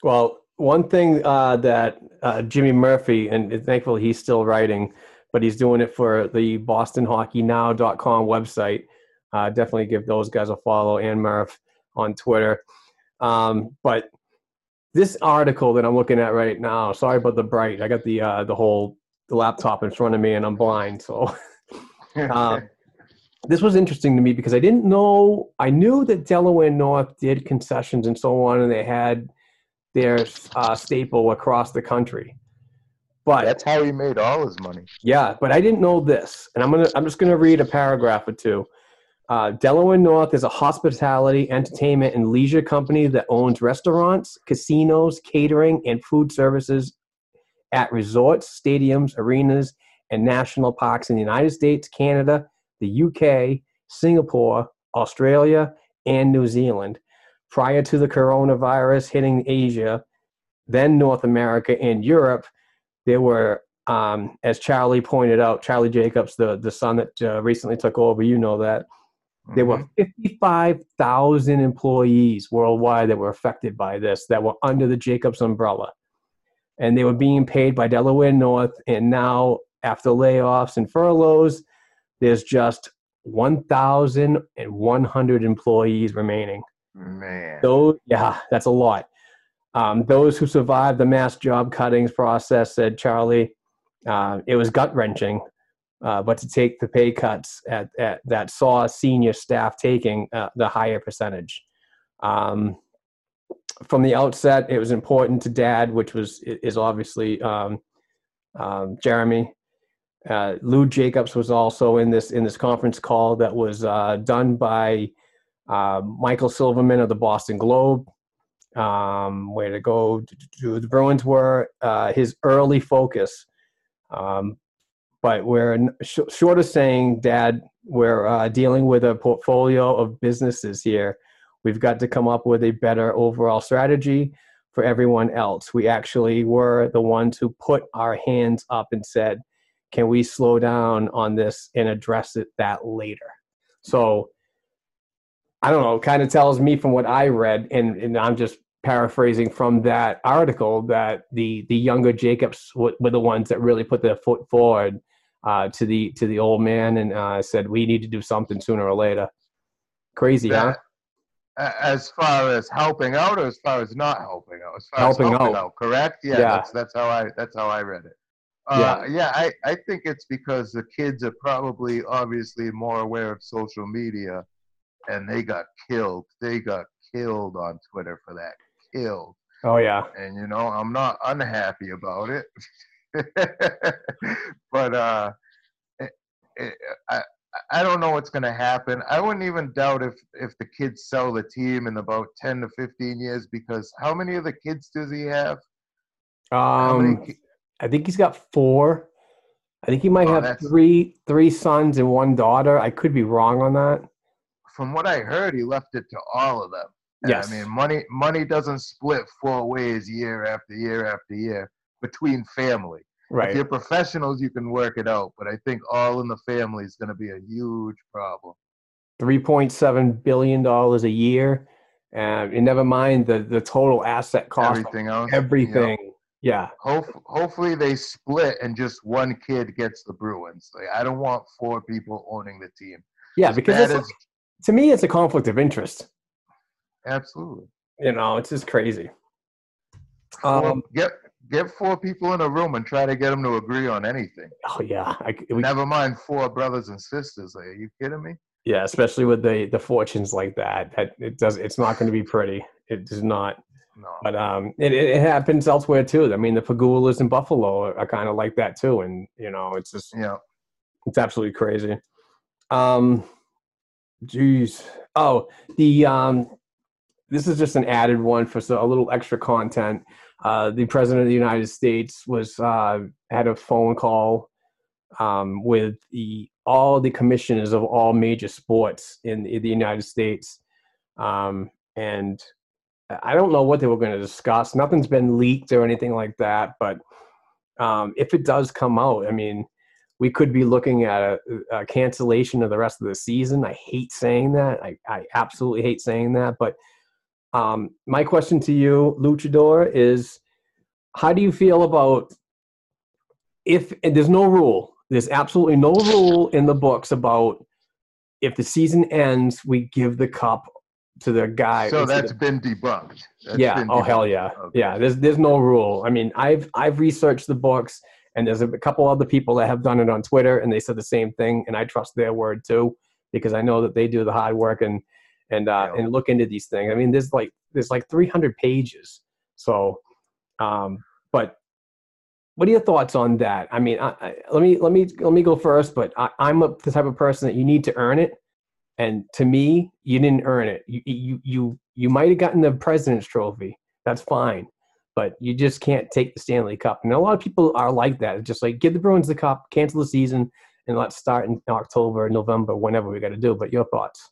Well, 0.01 0.39
one 0.55 0.89
thing 0.89 1.23
uh, 1.23 1.57
that 1.57 2.01
uh, 2.23 2.41
Jimmy 2.41 2.71
Murphy, 2.71 3.29
and 3.29 3.63
thankfully 3.63 4.01
he's 4.01 4.17
still 4.17 4.43
writing, 4.45 4.93
but 5.31 5.43
he's 5.43 5.55
doing 5.55 5.81
it 5.81 5.95
for 5.95 6.27
the 6.27 6.57
BostonHockeyNow.com 6.59 8.25
website. 8.25 8.83
Uh, 9.31 9.49
definitely 9.49 9.85
give 9.85 10.05
those 10.05 10.29
guys 10.29 10.49
a 10.49 10.57
follow 10.57 10.97
and 10.97 11.21
Murph 11.21 11.59
on 11.95 12.15
Twitter. 12.15 12.63
Um, 13.19 13.75
but 13.83 14.09
this 14.93 15.17
article 15.21 15.73
that 15.73 15.85
I'm 15.85 15.95
looking 15.95 16.19
at 16.19 16.33
right 16.33 16.59
now, 16.59 16.93
sorry 16.93 17.17
about 17.17 17.35
the 17.35 17.43
bright. 17.43 17.81
I 17.81 17.87
got 17.87 18.03
the 18.03 18.21
uh, 18.21 18.43
the 18.43 18.55
whole 18.55 18.97
the 19.27 19.35
laptop 19.35 19.83
in 19.83 19.91
front 19.91 20.15
of 20.15 20.21
me 20.21 20.33
and 20.33 20.45
I'm 20.45 20.55
blind, 20.55 21.01
so 21.01 21.35
Uh, 22.15 22.61
this 23.47 23.61
was 23.61 23.75
interesting 23.75 24.15
to 24.15 24.21
me 24.21 24.33
because 24.33 24.53
I 24.53 24.59
didn't 24.59 24.85
know. 24.85 25.49
I 25.59 25.69
knew 25.69 26.05
that 26.05 26.25
Delaware 26.25 26.69
North 26.69 27.17
did 27.19 27.45
concessions 27.45 28.07
and 28.07 28.17
so 28.17 28.43
on, 28.45 28.61
and 28.61 28.71
they 28.71 28.83
had 28.83 29.29
their 29.93 30.25
uh, 30.55 30.75
staple 30.75 31.31
across 31.31 31.71
the 31.71 31.81
country. 31.81 32.35
But 33.29 33.45
That's 33.45 33.61
how 33.61 33.83
he 33.83 33.91
made 33.91 34.17
all 34.17 34.47
his 34.47 34.59
money. 34.59 34.85
yeah, 35.03 35.35
but 35.39 35.51
I 35.51 35.61
didn't 35.61 35.81
know 35.81 35.99
this, 35.99 36.49
and 36.55 36.63
I'm 36.63 36.71
gonna. 36.71 36.89
I'm 36.95 37.03
just 37.03 37.19
gonna 37.19 37.37
read 37.37 37.61
a 37.61 37.65
paragraph 37.65 38.27
or 38.27 38.31
two. 38.31 38.65
Uh, 39.29 39.51
Delaware 39.51 39.99
North 39.99 40.33
is 40.33 40.43
a 40.43 40.49
hospitality, 40.49 41.47
entertainment, 41.51 42.15
and 42.15 42.29
leisure 42.29 42.63
company 42.63 43.05
that 43.05 43.27
owns 43.29 43.61
restaurants, 43.61 44.35
casinos, 44.47 45.19
catering, 45.23 45.79
and 45.85 46.03
food 46.03 46.31
services 46.31 46.97
at 47.71 47.91
resorts, 47.91 48.59
stadiums, 48.59 49.15
arenas, 49.15 49.75
and 50.09 50.25
national 50.25 50.73
parks 50.73 51.11
in 51.11 51.15
the 51.15 51.21
United 51.21 51.51
States, 51.51 51.87
Canada, 51.87 52.47
the 52.79 53.03
UK, 53.03 53.59
Singapore, 53.89 54.69
Australia, 54.95 55.71
and 56.07 56.31
New 56.31 56.47
Zealand. 56.47 56.97
Prior 57.51 57.83
to 57.83 57.99
the 57.99 58.07
coronavirus 58.07 59.11
hitting 59.11 59.43
Asia, 59.45 60.03
then 60.67 60.97
North 60.97 61.23
America 61.23 61.79
and 61.79 62.03
Europe, 62.03 62.47
there 63.05 63.21
were, 63.21 63.61
um, 63.87 64.37
as 64.43 64.59
Charlie 64.59 64.99
pointed 65.01 65.39
out, 65.39 65.61
Charlie 65.61 65.89
Jacobs, 65.89 66.35
the, 66.35 66.57
the 66.57 66.71
son 66.71 66.97
that 66.97 67.21
uh, 67.21 67.41
recently 67.41 67.77
took 67.77 67.97
over, 67.97 68.21
you 68.23 68.37
know 68.37 68.57
that, 68.59 68.85
there 69.55 69.65
were 69.65 69.79
Mhm. 69.79 69.89
55,000 69.97 71.59
employees 71.59 72.51
worldwide 72.51 73.09
that 73.09 73.17
were 73.17 73.29
affected 73.29 73.75
by 73.75 73.97
this 73.97 74.27
that 74.27 74.43
were 74.43 74.53
under 74.61 74.85
the 74.85 74.97
Jacobs 74.97 75.41
umbrella. 75.41 75.91
And 76.77 76.95
they 76.95 77.03
were 77.03 77.13
being 77.13 77.47
paid 77.47 77.73
by 77.73 77.87
Delaware 77.87 78.31
North. 78.31 78.79
And 78.85 79.09
now, 79.09 79.57
after 79.81 80.11
layoffs 80.11 80.77
and 80.77 80.91
furloughs, 80.91 81.63
there's 82.21 82.43
just 82.43 82.91
1,100 83.23 85.43
employees 85.43 86.15
remaining. 86.15 86.61
man. 86.95 87.59
Those, 87.61 87.97
yeah, 88.05 88.37
that's 88.51 88.65
a 88.65 88.69
lot. 88.71 89.07
Um, 89.73 90.03
those 90.05 90.37
who 90.37 90.47
survived 90.47 90.97
the 90.97 91.05
mass 91.05 91.35
job 91.35 91.71
cuttings 91.71 92.11
process 92.11 92.75
said 92.75 92.97
Charlie, 92.97 93.51
uh, 94.07 94.39
it 94.47 94.55
was 94.55 94.69
gut 94.69 94.93
wrenching, 94.95 95.41
uh, 96.03 96.23
but 96.23 96.37
to 96.39 96.47
take 96.47 96.79
the 96.79 96.87
pay 96.87 97.11
cuts 97.11 97.61
at, 97.69 97.89
at 97.99 98.21
that 98.25 98.49
saw 98.49 98.87
senior 98.87 99.33
staff 99.33 99.77
taking 99.77 100.27
uh, 100.33 100.49
the 100.55 100.67
higher 100.67 100.99
percentage. 100.99 101.63
Um, 102.23 102.77
from 103.87 104.01
the 104.01 104.15
outset, 104.15 104.69
it 104.69 104.79
was 104.79 104.91
important 104.91 105.41
to 105.43 105.49
Dad, 105.49 105.91
which 105.91 106.13
was 106.13 106.41
is 106.43 106.77
obviously 106.77 107.41
um, 107.41 107.79
um, 108.59 108.97
Jeremy. 109.01 109.53
Uh, 110.29 110.55
Lou 110.61 110.85
Jacobs 110.85 111.35
was 111.35 111.49
also 111.49 111.97
in 111.97 112.09
this 112.09 112.31
in 112.31 112.43
this 112.43 112.57
conference 112.57 112.99
call 112.99 113.35
that 113.37 113.55
was 113.55 113.85
uh, 113.85 114.17
done 114.17 114.57
by 114.57 115.09
uh, 115.69 116.01
Michael 116.19 116.49
Silverman 116.49 116.99
of 116.99 117.09
the 117.09 117.15
Boston 117.15 117.57
Globe. 117.57 118.05
Um, 118.75 119.53
where 119.53 119.71
to 119.71 119.79
go? 119.79 120.23
The 120.61 120.87
Bruins 120.87 121.25
were 121.25 121.69
uh, 121.81 122.13
his 122.13 122.35
early 122.43 122.79
focus, 122.79 123.47
um, 124.11 124.57
but 125.21 125.43
we're 125.43 125.89
sh- 126.03 126.19
short 126.29 126.59
of 126.59 126.65
saying, 126.65 127.21
Dad, 127.21 127.61
we're 127.83 128.27
uh, 128.27 128.47
dealing 128.47 128.85
with 128.85 129.03
a 129.03 129.15
portfolio 129.15 129.95
of 129.95 130.19
businesses 130.21 130.83
here. 130.83 131.17
We've 131.63 131.79
got 131.79 131.99
to 131.99 132.07
come 132.07 132.27
up 132.27 132.45
with 132.45 132.63
a 132.63 132.71
better 132.71 133.13
overall 133.15 133.59
strategy 133.59 134.33
for 134.71 134.83
everyone 134.83 135.31
else. 135.31 135.73
We 135.73 135.87
actually 135.87 136.43
were 136.43 136.89
the 136.93 137.01
ones 137.01 137.37
who 137.37 137.49
put 137.59 137.83
our 137.93 138.19
hands 138.25 138.65
up 138.69 138.89
and 138.91 139.03
said, 139.05 139.41
can 139.91 140.07
we 140.07 140.21
slow 140.21 140.59
down 140.59 141.09
on 141.09 141.35
this 141.35 141.71
and 141.75 141.89
address 141.89 142.35
it 142.35 142.47
that 142.59 142.85
later? 142.85 143.25
So 143.81 144.29
I 145.61 145.71
don't 145.71 145.83
know, 145.83 145.99
kind 145.99 146.21
of 146.21 146.29
tells 146.29 146.59
me 146.59 146.77
from 146.77 146.91
what 146.91 147.05
I 147.05 147.27
read, 147.27 147.67
and, 147.71 147.97
and 147.97 148.17
I'm 148.17 148.35
just 148.37 148.57
paraphrasing 148.83 149.49
from 149.49 149.81
that 149.81 150.21
article 150.23 150.81
that 150.83 151.23
the 151.33 151.65
the 151.67 151.75
younger 151.75 152.13
Jacobs 152.13 152.71
were, 152.75 152.93
were 153.01 153.09
the 153.09 153.19
ones 153.19 153.49
that 153.49 153.59
really 153.59 153.83
put 153.83 154.01
their 154.01 154.15
foot 154.15 154.47
forward 154.49 155.01
uh, 155.43 155.67
to 155.69 155.85
the 155.85 156.11
to 156.13 156.27
the 156.27 156.39
old 156.39 156.61
man 156.61 156.97
and 156.97 157.11
uh, 157.11 157.41
said 157.41 157.67
we 157.67 157.85
need 157.85 158.01
to 158.01 158.07
do 158.07 158.21
something 158.21 158.61
sooner 158.61 158.87
or 158.87 158.95
later. 158.95 159.27
Crazy, 160.15 160.49
huh? 160.49 160.67
That- 160.67 160.77
a- 161.57 161.83
as 161.85 162.09
far 162.11 162.49
as 162.49 162.69
helping 162.69 163.15
out 163.15 163.37
or 163.37 163.45
as 163.45 163.59
far 163.59 163.81
as 163.81 163.93
not 163.93 164.19
helping 164.19 164.61
out? 164.65 164.75
As 164.77 164.87
far 164.95 164.99
Helping 165.01 165.25
as 165.25 165.31
helping 165.39 165.55
out. 165.57 165.65
out, 165.65 165.75
correct? 165.75 166.19
Yeah, 166.23 166.39
Yeah. 166.39 166.51
That's, 166.55 166.71
that's 166.71 166.93
how 166.95 167.09
I 167.09 167.27
that's 167.35 167.55
how 167.57 167.67
I 167.67 167.81
read 167.81 168.05
it. 168.05 168.13
Uh, 168.67 169.03
yeah, 169.09 169.31
I, 169.33 169.51
I 169.65 169.75
think 169.87 170.03
it's 170.05 170.25
because 170.25 170.71
the 170.71 170.83
kids 170.95 171.23
are 171.23 171.33
probably 171.41 172.01
obviously 172.05 172.71
more 172.71 172.99
aware 173.01 173.31
of 173.31 173.41
social 173.43 173.85
media 173.87 174.45
and 175.07 175.27
they 175.27 175.43
got 175.43 175.65
killed. 175.89 176.25
They 176.41 176.59
got 176.59 176.85
killed 177.15 177.55
on 177.55 177.79
Twitter 177.91 178.19
for 178.25 178.33
that. 178.35 178.53
Killed. 178.93 179.35
Oh 179.63 179.77
yeah, 179.77 180.03
and 180.17 180.35
you 180.37 180.47
know 180.47 180.67
i'm 180.69 180.93
not 180.93 181.17
unhappy 181.25 181.89
about 181.91 182.29
it 182.29 182.45
but 184.71 184.95
uh 184.95 185.31
it, 185.99 186.11
it, 186.55 186.73
i 187.09 187.21
i 187.71 187.83
don't 187.83 187.99
know 187.99 188.11
what's 188.11 188.29
going 188.29 188.43
to 188.43 188.53
happen 188.53 189.01
i 189.09 189.19
wouldn't 189.19 189.43
even 189.43 189.73
doubt 189.73 190.01
if 190.03 190.13
if 190.35 190.51
the 190.59 190.65
kids 190.77 191.07
sell 191.09 191.33
the 191.33 191.43
team 191.43 191.87
in 191.87 191.97
about 191.97 192.27
10 192.41 192.61
to 192.61 192.69
15 192.77 193.19
years 193.19 193.47
because 193.51 193.91
how 193.99 194.13
many 194.13 194.35
of 194.35 194.43
the 194.43 194.53
kids 194.53 194.89
does 194.93 195.11
he 195.11 195.23
have 195.23 195.57
um, 196.51 197.25
ki- 197.25 197.39
I 197.79 197.87
think 197.87 198.07
he's 198.07 198.17
got 198.17 198.51
four. 198.51 199.09
I 199.83 199.87
think 199.87 200.01
he 200.01 200.09
might 200.09 200.27
Oh, 200.27 200.41
have 200.41 200.57
three 200.59 201.15
three 201.27 201.49
sons 201.51 201.99
and 201.99 202.09
one 202.09 202.35
daughter. 202.35 202.79
I 202.79 202.89
could 202.89 203.13
be 203.13 203.23
wrong 203.23 203.61
on 203.61 203.73
that. 203.73 204.01
From 204.75 204.93
what 204.93 205.05
i 205.07 205.19
heard 205.19 205.53
he 205.53 205.63
left 205.63 205.93
it 205.95 206.05
to 206.09 206.17
all 206.33 206.63
of 206.63 206.71
them 206.71 206.87
And 207.23 207.29
Yes. 207.31 207.51
i 207.51 207.55
mean 207.55 207.69
money 207.69 208.03
money 208.09 208.45
doesn't 208.45 208.79
split 208.79 209.23
four 209.41 209.67
ways 209.67 210.09
year 210.09 210.45
after 210.45 210.73
year 210.73 211.05
after 211.05 211.35
year 211.35 211.69
between 212.01 212.43
family 212.55 213.01
Right. 213.31 213.49
If 213.51 213.55
you're 213.57 213.65
professionals, 213.65 214.41
you 214.41 214.49
can 214.49 214.71
work 214.71 214.97
it 214.97 215.07
out, 215.07 215.33
but 215.37 215.47
I 215.47 215.55
think 215.63 215.83
all 215.91 216.19
in 216.21 216.27
the 216.27 216.37
family 216.47 216.83
is 216.83 216.95
going 216.95 217.09
to 217.09 217.13
be 217.13 217.29
a 217.29 217.37
huge 217.47 217.97
problem. 218.11 218.55
three 219.19 219.37
point 219.37 219.71
seven 219.71 220.13
billion 220.13 220.63
dollars 220.63 221.03
a 221.03 221.09
year, 221.11 221.67
and, 222.11 222.51
and 222.55 222.65
never 222.65 222.83
mind 222.83 223.27
the 223.27 223.37
the 223.37 223.61
total 223.61 224.03
asset 224.03 224.49
cost. 224.49 224.79
Everything 224.79 225.09
else. 225.09 225.27
you 225.27 225.31
know. 225.31 225.37
Everything. 225.45 226.11
Yeah. 226.41 226.69
Hope, 226.79 227.05
hopefully 227.27 227.75
they 227.75 227.95
split 227.95 228.57
and 228.63 228.75
just 228.75 229.05
one 229.05 229.37
kid 229.45 229.75
gets 229.75 230.01
the 230.01 230.13
Bruins. 230.13 230.71
Like 230.73 230.85
I 230.91 231.03
don't 231.03 231.19
want 231.19 231.43
four 231.59 231.83
people 231.83 232.25
owning 232.31 232.59
the 232.59 232.69
team. 232.83 232.97
Yeah, 233.37 233.49
As 233.49 233.55
because 233.57 233.91
it's, 233.91 233.99
as- 233.99 234.11
to 234.63 234.71
me, 234.71 234.91
it's 234.91 235.03
a 235.03 235.07
conflict 235.07 235.47
of 235.47 235.57
interest. 235.57 236.09
absolutely. 237.05 237.65
You 237.99 238.13
know, 238.13 238.37
it's 238.37 238.49
just 238.49 238.65
crazy. 238.67 239.09
Um, 240.43 240.81
get 240.93 241.11
get 241.51 241.69
four 241.71 241.97
people 241.97 242.33
in 242.33 242.41
a 242.41 242.47
room 242.47 242.75
and 242.75 242.85
try 242.85 243.05
to 243.05 243.15
get 243.15 243.31
them 243.31 243.43
to 243.43 243.55
agree 243.55 243.87
on 243.87 244.05
anything. 244.05 244.49
oh 244.69 244.81
yeah, 244.81 245.15
I, 245.19 245.35
we, 245.49 245.61
Never 245.61 245.85
mind 245.85 246.17
four 246.19 246.47
brothers 246.49 246.89
and 246.89 247.01
sisters. 247.01 247.55
Are 247.55 247.73
you 247.73 247.89
kidding 248.01 248.21
me? 248.23 248.35
yeah, 248.65 248.83
especially 248.83 249.25
with 249.25 249.41
the 249.41 249.67
the 249.71 249.79
fortunes 249.79 250.31
like 250.33 250.55
that. 250.55 250.93
That 250.95 251.11
it 251.19 251.37
does. 251.37 251.57
It's 251.57 251.77
not 251.77 251.97
going 251.99 252.07
to 252.07 252.11
be 252.13 252.23
pretty. 252.23 252.63
It 252.87 253.05
does 253.05 253.23
not. 253.23 253.61
No. 253.97 254.07
But 254.23 254.35
um, 254.35 254.71
it, 254.79 254.93
it 254.93 255.09
it 255.17 255.21
happens 255.21 255.67
elsewhere 255.67 256.05
too. 256.05 256.33
I 256.33 256.37
mean, 256.37 256.53
the 256.53 256.61
Pegulas 256.61 257.19
in 257.19 257.27
Buffalo 257.27 257.83
are, 257.83 257.97
are 257.99 258.07
kind 258.07 258.29
of 258.29 258.35
like 258.35 258.55
that 258.55 258.79
too, 258.79 259.01
and 259.01 259.27
you 259.37 259.51
know, 259.51 259.73
it's 259.75 259.91
just 259.91 260.13
Yeah. 260.15 260.37
it's 261.05 261.17
absolutely 261.17 261.53
crazy. 261.53 261.97
Um, 262.71 263.23
geez. 264.25 264.83
Oh, 265.15 265.47
the 265.77 266.05
um, 266.05 266.49
this 267.29 267.47
is 267.47 267.57
just 267.57 267.75
an 267.75 267.85
added 267.85 268.19
one 268.19 268.45
for 268.45 268.61
so 268.61 268.83
a 268.83 268.85
little 268.85 269.11
extra 269.11 269.37
content. 269.37 270.03
Uh, 270.43 270.71
the 270.71 270.85
president 270.85 271.21
of 271.21 271.27
the 271.27 271.33
United 271.33 271.67
States 271.67 272.25
was 272.27 272.57
uh, 272.59 272.99
had 273.29 273.47
a 273.47 273.55
phone 273.55 273.95
call 273.95 274.49
um, 275.19 275.63
with 275.63 275.95
the 276.11 276.49
all 276.65 276.99
the 276.99 277.09
commissioners 277.09 277.73
of 277.73 277.83
all 277.83 278.13
major 278.13 278.47
sports 278.47 279.19
in, 279.23 279.45
in 279.45 279.61
the 279.61 279.69
United 279.69 280.03
States, 280.03 280.59
um, 281.17 281.69
and 281.95 282.41
I 283.23 283.33
don't 283.33 283.51
know 283.51 283.63
what 283.63 283.79
they 283.79 283.87
were 283.87 283.97
going 283.97 284.11
to 284.11 284.19
discuss. 284.19 284.75
Nothing's 284.75 285.07
been 285.07 285.37
leaked 285.37 285.71
or 285.71 285.83
anything 285.83 286.13
like 286.13 286.37
that, 286.37 286.73
but 286.79 286.99
um, 287.79 288.13
if 288.17 288.33
it 288.33 288.45
does 288.45 288.71
come 288.71 288.99
out, 288.99 289.25
I 289.27 289.31
mean, 289.31 289.65
we 290.19 290.29
could 290.29 290.51
be 290.51 290.65
looking 290.65 291.05
at 291.05 291.21
a, 291.21 291.39
a 291.71 291.85
cancellation 291.85 292.61
of 292.61 292.69
the 292.69 292.77
rest 292.77 293.01
of 293.01 293.07
the 293.07 293.15
season. 293.15 293.63
I 293.65 293.73
hate 293.73 294.11
saying 294.11 294.51
that. 294.53 294.83
I, 294.83 294.97
I 295.07 295.23
absolutely 295.33 295.81
hate 295.81 296.01
saying 296.01 296.33
that. 296.33 296.57
But 296.59 296.75
um, 297.53 297.91
my 298.05 298.23
question 298.23 298.59
to 298.61 298.73
you, 298.73 299.17
Luchador, 299.19 299.91
is 299.93 300.39
how 301.15 301.33
do 301.33 301.41
you 301.41 301.51
feel 301.51 301.83
about 301.83 302.33
if 303.65 303.93
there's 304.01 304.29
no 304.29 304.45
rule? 304.45 304.93
There's 305.09 305.29
absolutely 305.29 305.77
no 305.77 305.93
rule 305.93 306.49
in 306.49 306.65
the 306.65 306.75
books 306.75 307.11
about 307.11 307.65
if 308.41 308.55
the 308.55 308.63
season 308.63 309.05
ends, 309.05 309.63
we 309.65 309.89
give 309.91 310.17
the 310.17 310.27
cup 310.27 310.65
to 311.21 311.31
the 311.31 311.47
guy. 311.47 311.89
So 311.89 312.05
that's 312.05 312.31
been 312.31 312.59
debunked. 312.59 313.21
That's 313.45 313.57
yeah. 313.57 313.75
been 313.75 313.87
Oh 313.89 314.01
hell 314.01 314.27
yeah. 314.27 314.51
Okay. 314.57 314.79
Yeah. 314.79 314.97
There's 314.97 315.17
there's 315.17 315.37
no 315.37 315.57
rule. 315.57 316.03
I 316.05 316.09
mean, 316.09 316.31
I've 316.35 316.69
I've 316.75 316.99
researched 316.99 317.47
the 317.47 317.55
books, 317.55 318.01
and 318.35 318.47
there's 318.47 318.61
a 318.61 318.67
couple 318.67 319.07
other 319.07 319.25
people 319.25 319.55
that 319.55 319.67
have 319.67 319.83
done 319.83 319.99
it 319.99 320.09
on 320.09 320.21
Twitter, 320.21 320.59
and 320.59 320.71
they 320.71 320.79
said 320.79 320.95
the 320.95 321.03
same 321.03 321.31
thing, 321.33 321.63
and 321.67 321.75
I 321.75 321.85
trust 321.85 322.13
their 322.15 322.33
word 322.33 322.63
too, 322.65 322.95
because 323.33 323.53
I 323.53 323.61
know 323.61 323.81
that 323.81 323.95
they 323.95 324.07
do 324.07 324.23
the 324.23 324.31
hard 324.31 324.55
work 324.55 324.81
and 324.81 325.01
and 325.49 325.67
uh, 325.67 325.91
and 325.97 326.11
look 326.11 326.29
into 326.29 326.45
these 326.45 326.67
things. 326.67 326.91
I 326.91 326.95
mean, 326.95 327.11
there's 327.11 327.33
like 327.33 327.51
there's 327.73 327.89
like 327.89 328.07
300 328.09 328.55
pages. 328.57 329.21
So, 329.55 329.99
um, 330.59 330.99
but 331.31 331.55
what 332.55 332.67
are 332.67 332.71
your 332.71 332.81
thoughts 332.81 333.15
on 333.15 333.37
that? 333.37 333.67
I 333.71 333.79
mean, 333.79 333.99
I, 333.99 334.09
I, 334.21 334.35
let 334.51 334.61
me 334.61 334.77
let 334.77 334.91
me 334.91 335.07
let 335.19 335.33
me 335.33 335.41
go 335.41 335.55
first. 335.55 335.95
But 335.95 336.13
I, 336.17 336.29
I'm 336.39 336.61
a, 336.61 336.75
the 336.83 336.91
type 336.91 337.05
of 337.05 337.15
person 337.15 337.47
that 337.47 337.55
you 337.55 337.63
need 337.63 337.83
to 337.85 337.95
earn 337.95 338.19
it, 338.19 338.31
and 338.97 339.23
to 339.33 339.45
me, 339.45 339.91
you 340.03 340.19
didn't 340.19 340.43
earn 340.45 340.67
it. 340.67 340.83
You 340.87 341.01
you 341.05 341.41
you 341.43 341.79
you 341.95 342.09
might 342.09 342.29
have 342.29 342.37
gotten 342.37 342.61
the 342.61 342.71
President's 342.71 343.27
Trophy. 343.27 343.77
That's 344.05 344.21
fine, 344.21 344.67
but 345.19 345.33
you 345.41 345.53
just 345.53 345.81
can't 345.81 346.09
take 346.11 346.33
the 346.33 346.39
Stanley 346.39 346.77
Cup. 346.77 347.01
And 347.03 347.11
a 347.11 347.19
lot 347.19 347.33
of 347.33 347.41
people 347.41 347.73
are 347.75 347.91
like 347.91 348.19
that. 348.19 348.37
It's 348.37 348.47
just 348.47 348.63
like 348.63 348.79
give 348.79 348.93
the 348.93 348.99
Bruins 348.99 349.27
the 349.27 349.35
cup, 349.35 349.65
cancel 349.69 349.99
the 349.99 350.07
season, 350.07 350.49
and 350.87 350.97
let's 350.97 351.17
start 351.17 351.45
in 351.45 351.61
October, 351.67 352.29
November, 352.29 352.73
whenever 352.73 353.09
we 353.09 353.19
got 353.19 353.29
to 353.29 353.35
do. 353.35 353.53
But 353.53 353.73
your 353.73 353.83
thoughts? 353.91 354.31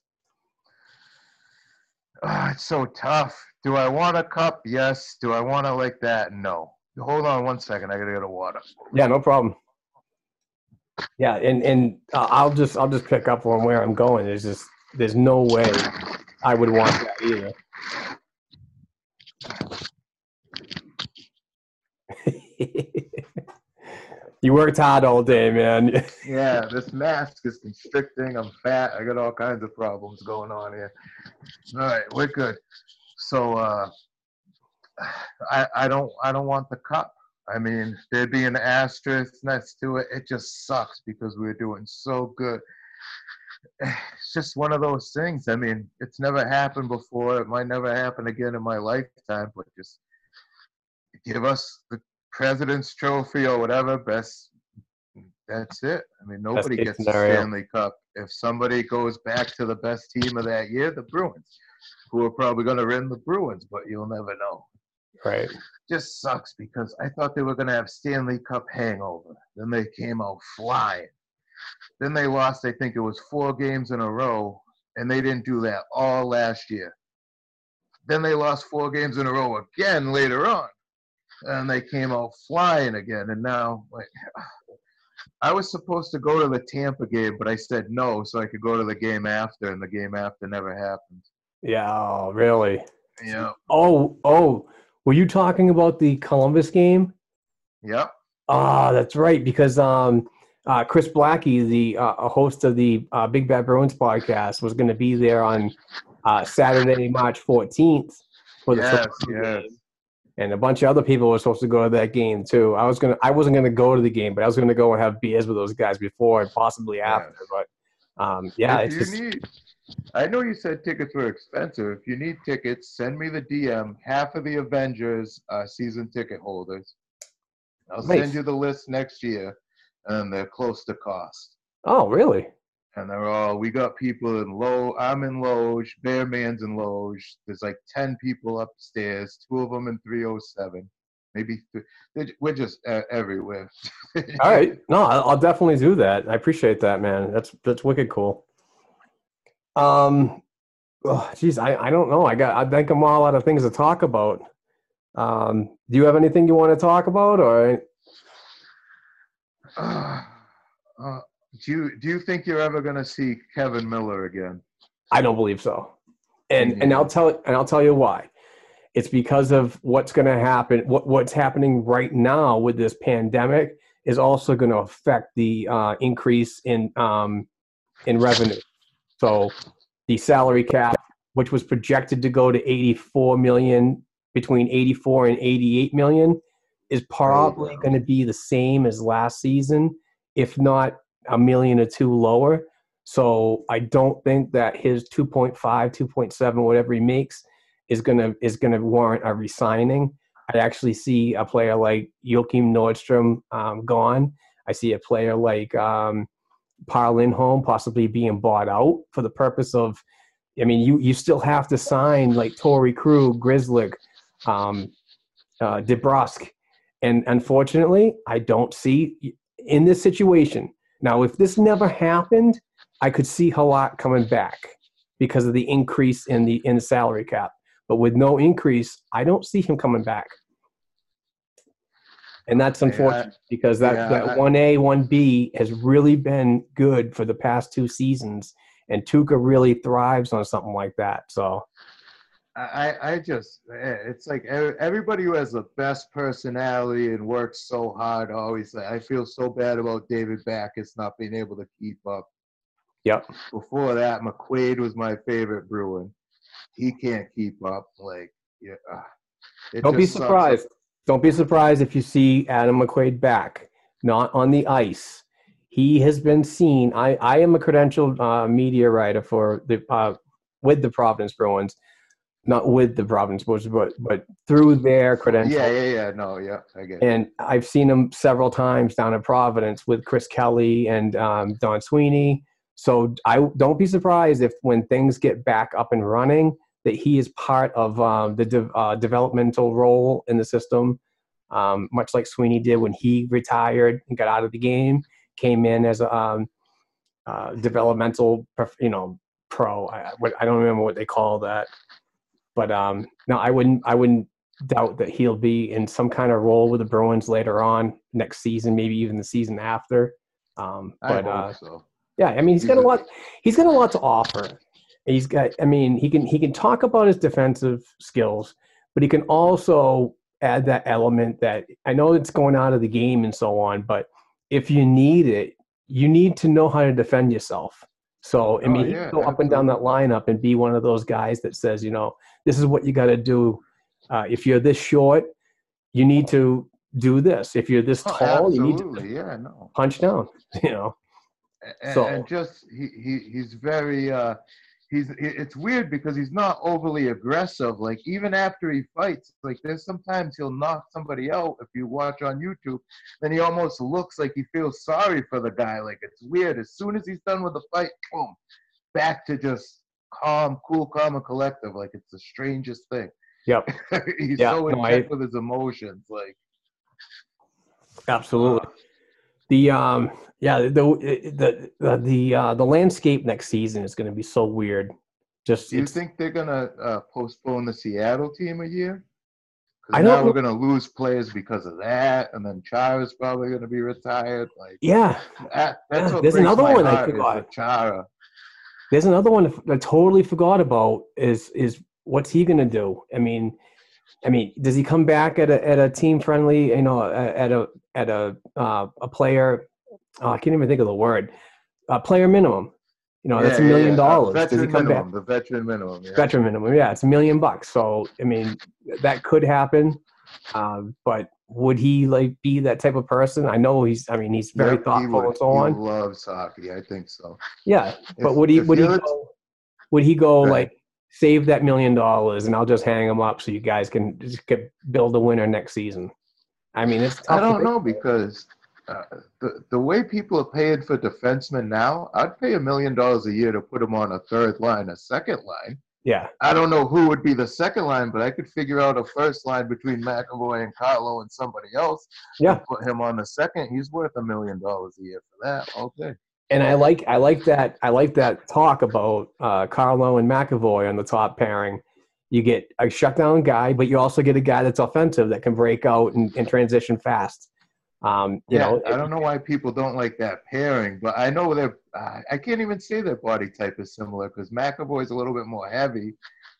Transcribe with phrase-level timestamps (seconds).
[2.24, 3.38] Ah, it's so tough.
[3.66, 4.62] Do I want a cup?
[4.64, 5.18] Yes.
[5.20, 6.32] Do I want it like that?
[6.32, 6.72] No.
[6.98, 7.92] Hold on one second.
[7.92, 8.62] I gotta get a water.
[8.96, 9.56] Yeah, no problem.
[11.18, 14.26] Yeah, and and uh, I'll just I'll just pick up on where I'm going.
[14.26, 15.70] There's just there's no way
[16.46, 17.52] I would want that either.
[24.42, 26.04] you worked hard all day, man.
[26.26, 28.38] Yeah, this mask is constricting.
[28.38, 28.94] I'm fat.
[28.94, 30.92] I got all kinds of problems going on here.
[31.76, 32.56] All right, we're good.
[33.18, 33.90] So uh,
[35.52, 37.14] I I don't I don't want the cup.
[37.54, 40.08] I mean, there'd be an asterisk next to it.
[40.12, 42.60] It just sucks because we're doing so good.
[43.80, 45.48] It's just one of those things.
[45.48, 47.40] I mean, it's never happened before.
[47.42, 49.52] It might never happen again in my lifetime.
[49.56, 50.00] But just
[51.26, 52.02] give us the
[52.38, 53.98] President's Trophy or whatever.
[53.98, 54.52] Best.
[55.48, 56.02] That's it.
[56.22, 57.12] I mean, nobody gets the.
[57.12, 57.98] Stanley Cup.
[58.16, 61.58] If somebody goes back to the best team of that year, the Bruins,
[62.12, 64.66] who are probably going to win the Bruins, but you'll never know
[65.26, 65.50] right.
[65.90, 69.36] just sucks because I thought they were going to have Stanley Cup hangover.
[69.56, 71.08] Then they came out flying.
[72.00, 74.62] Then they lost, I think it was four games in a row,
[74.96, 76.96] and they didn't do that all last year.
[78.08, 80.68] Then they lost four games in a row again later on,
[81.44, 83.30] and they came out flying again.
[83.30, 84.08] And now, like,
[85.42, 88.48] I was supposed to go to the Tampa game, but I said no, so I
[88.48, 91.24] could go to the game after, and the game after never happened.
[91.62, 91.92] Yeah.
[91.92, 92.82] Oh, really?
[93.24, 93.52] Yeah.
[93.70, 94.70] Oh, oh.
[95.06, 97.14] Were you talking about the Columbus game?
[97.84, 98.12] Yep.
[98.50, 99.44] Ah, that's right.
[99.44, 100.28] Because um,
[100.66, 104.88] uh, Chris Blackie, the uh, host of the uh, Big Bad Bruins podcast, was going
[104.88, 105.72] to be there on
[106.26, 108.14] uh, Saturday, March 14th
[108.66, 109.62] for the Yes, yes.
[109.64, 109.78] game.
[110.40, 112.76] And a bunch of other people were supposed to go to that game too.
[112.76, 114.94] I was gonna, I wasn't gonna go to the game, but I was gonna go
[114.94, 117.34] and have beers with those guys before and possibly after.
[117.50, 119.48] But um, yeah, if it's you just, need,
[120.14, 121.98] I know you said tickets were expensive.
[122.00, 123.96] If you need tickets, send me the DM.
[124.04, 126.94] Half of the Avengers are season ticket holders.
[127.92, 128.20] I'll Nice.
[128.20, 129.58] send you the list next year,
[130.08, 131.56] and they're close to cost.
[131.86, 132.48] oh really?
[132.98, 133.60] And they're all.
[133.60, 134.96] We got people in low.
[134.98, 135.96] I'm in Loge.
[136.02, 137.38] Bear Man's in Loge.
[137.46, 139.38] There's like ten people upstairs.
[139.48, 140.90] Two of them in 307.
[141.36, 141.62] Maybe
[142.40, 143.70] we're just uh, everywhere.
[144.42, 146.28] All right, no, I'll I'll definitely do that.
[146.28, 147.32] I appreciate that, man.
[147.32, 148.46] That's that's wicked cool.
[149.76, 150.42] Um,
[151.06, 152.26] oh, geez, I I don't know.
[152.26, 154.42] I got I think I'm all out of things to talk about.
[155.14, 157.84] Um, do you have anything you want to talk about, or
[159.78, 160.22] Uh,
[161.00, 161.20] uh,
[161.64, 164.62] do you do you think you're ever gonna see Kevan Miller again?
[165.12, 165.94] I don't believe so.
[166.50, 168.30] And and I'll tell and I'll tell you why.
[168.94, 170.80] It's because of what's going to happen.
[170.88, 175.96] What what's happening right now with this pandemic is also going to affect the uh,
[176.00, 177.48] increase in um,
[178.06, 178.60] in revenue.
[179.18, 179.52] So
[180.08, 180.96] the salary cap,
[181.34, 184.04] which was projected to go to 84 million,
[184.34, 186.42] between 84 and 88 million,
[186.90, 189.96] is probably going to be the same as last season,
[190.36, 190.98] if not
[191.30, 192.64] a million or two lower.
[193.04, 197.44] So I don't think that his 2.5, 2.7, whatever he makes,
[197.90, 200.14] is gonna is gonna warrant a resigning.
[200.54, 204.34] I actually see a player like Joakim Nordstrom um, gone.
[204.68, 206.28] I see a player like um,
[206.88, 210.02] Par Lindholm possibly being bought out for the purpose of.
[210.60, 213.94] I mean, you you still have to sign like Torrey Krug, Grzelcyk,
[214.48, 214.92] um,
[215.62, 216.50] uh, DeBrusk,
[217.02, 220.74] and unfortunately, I don't see in this situation.
[221.02, 222.60] Now, if this never happened,
[223.02, 224.58] I could see Halak coming back
[225.20, 227.52] because of the increase in the in the salary cap.
[227.88, 230.28] But with no increase, I don't see him coming back.
[232.48, 237.34] And that's unfortunate because that, yeah, that 1A, 1B has really been good for the
[237.34, 238.54] past two seasons.
[238.90, 241.24] And Tuukka really thrives on something like that.
[241.30, 241.64] So,
[242.58, 247.94] I, I just, eh, it's like everybody who has the best personality and works so
[247.94, 252.28] hard always I feel so bad about David Backes not being able to keep up.
[253.04, 253.28] yep.
[253.52, 256.12] Before that, McQuaid was my favorite Bruin.
[256.74, 257.88] He can't keep up.
[258.00, 258.74] Like, yeah.
[258.92, 259.06] ah,
[259.76, 260.26] Don't be just sucks.
[260.26, 260.68] surprised.
[261.06, 263.70] Don't be surprised if you see Adam McQuaid back,
[264.04, 265.24] not on the ice.
[265.70, 266.92] He has been seen.
[266.94, 270.16] I, I am a credentialed uh, media writer for the uh,
[270.64, 271.76] with the Providence Bruins,
[272.48, 275.54] not with the Providence Bruins, but but through their credentials.
[275.54, 276.12] Yeah, yeah, yeah.
[276.12, 277.06] No, yeah, I get it.
[277.06, 281.82] And I've seen him several times down in Providence with Chris Kelly and um, Don
[281.82, 282.44] Sweeney.
[282.76, 287.18] So I don't be surprised if when things get back up and running, that he
[287.18, 291.00] is part of um, the de- uh, developmental role in the system,
[291.52, 295.02] um, much like Sweeney did when he retired and got out of the game,
[295.38, 296.46] came in as a um,
[297.26, 298.48] uh, developmental,
[298.80, 299.20] you know,
[299.50, 299.88] pro.
[299.88, 301.68] I, I don't remember what they call that,
[302.58, 303.84] but um, no, I wouldn't.
[303.86, 304.28] I wouldn't
[304.66, 308.40] doubt that he'll be in some kind of role with the Bruins later on next
[308.40, 310.16] season, maybe even the season after.
[310.58, 311.86] Um, I but uh, so.
[312.18, 313.04] yeah, I mean, he's got a a- lot.
[313.44, 314.58] He's got a lot to offer.
[315.06, 315.52] He's got.
[315.62, 318.56] I mean, he can he can talk about his defensive skills,
[318.96, 322.88] but he can also add that element that I know it's going out of the
[322.88, 323.84] game and so on.
[323.84, 324.08] But
[324.50, 325.54] if you need it,
[325.88, 327.84] you need to know how to defend yourself.
[328.28, 330.76] So I Oh, mean, he yeah, go up and down that lineup and be one
[330.76, 332.16] of those guys that says, you know,
[332.46, 333.60] this is what you got to do.
[334.10, 335.24] Uh, if you're this short,
[335.94, 337.56] you need to do this.
[337.56, 339.08] If you're this Oh, tall, you need to.
[339.08, 339.72] Yeah, no.
[339.76, 340.28] punch down.
[340.64, 340.90] You know.
[341.82, 344.36] and, So- and just he, he he's very uh
[344.90, 349.84] he's it's weird because he's not overly aggressive like even after he fights like there's
[349.86, 352.80] sometimes he'll knock somebody out if you watch on youtube
[353.22, 356.72] then he almost looks like he feels sorry for the guy like it's weird as
[356.72, 358.34] soon as he's done with the fight boom
[358.94, 359.82] back to just
[360.14, 363.10] calm cool calm and collective like it's the strangest thing
[363.46, 363.70] Yep.
[364.20, 366.36] he's so in no, I- with his emotions like
[368.08, 368.68] Absolutely.
[369.50, 374.16] The um yeah the the the the uh, the landscape next season is going to
[374.16, 374.92] be so weird.
[375.46, 379.06] Just Do you think they're gonna uh, postpone the Seattle team a year?
[379.94, 383.80] I know we're gonna lose players because of that, and then Chara's probably gonna be
[383.80, 384.50] retired.
[384.58, 385.22] Like yeah.
[385.54, 387.52] that, that's Yeah, what there's another one I forgot.
[387.52, 388.06] Chara.
[388.92, 391.04] There's another one I totally forgot about.
[391.16, 393.04] Is is what's he going to do?
[393.14, 393.58] I mean,
[394.26, 396.70] I mean, does he come back at a at a team friendly?
[396.70, 399.68] You know, at a at a uh, a player.
[400.22, 401.32] Oh, I can't even think of the word.
[401.90, 402.72] A player minimum.
[403.24, 403.94] You know, that's a Yeah, yeah, million.
[403.94, 404.50] Uh, dollars.
[404.50, 405.12] Does he come back?
[405.12, 406.04] The veteran minimum.
[406.04, 406.16] Yeah.
[406.16, 406.74] veteran minimum.
[406.74, 407.70] Yeah, it's a million bucks.
[407.70, 408.58] So I mean,
[409.02, 409.96] that could happen.
[410.54, 413.46] Um, but would he like be that type of person?
[413.48, 414.10] I know he's.
[414.10, 415.26] I mean, he's very Yep, thoughtful would.
[415.26, 415.80] and so He on.
[415.80, 416.72] loves hockey.
[416.72, 417.38] I think so.
[417.66, 418.60] Yeah, but would he?
[418.62, 419.30] Would he go?
[419.92, 420.52] Would he go ahead.
[420.52, 420.77] like
[421.10, 424.46] save that million dollars and I'll just hang them up so you guys can just
[424.48, 426.12] get, build a winner next season?
[426.76, 427.38] I mean, it's tough.
[427.38, 428.46] I don't know because
[428.88, 429.04] uh,
[429.42, 433.34] the the way people are paying for defensemen now, I'd pay a million dollars a
[433.34, 435.78] year to put him on a third line, a second line.
[436.04, 438.98] Yeah, I don't know who would be the second line, but I could figure out
[438.98, 442.08] a first line between McAvoy and Carlo and somebody else.
[442.40, 442.54] yeah.
[442.54, 443.76] and Put him on the second.
[443.76, 445.70] He's worth a million dollars a year for that.
[445.76, 446.16] Okay.
[446.50, 450.88] And I like I like that I like that talk about uh, Carlo and McAvoy
[450.88, 451.82] on the top pairing.
[452.30, 455.56] You get a shutdown guy, but you also get a guy that's offensive that can
[455.56, 457.50] break out and, and transition fast.
[458.02, 461.30] Um, you yeah, know, I don't know why people don't like that pairing, but I
[461.30, 461.78] know they're.
[461.98, 465.48] Uh, I can't even say their body type is similar because McAvoy's a little bit
[465.48, 466.14] more heavy,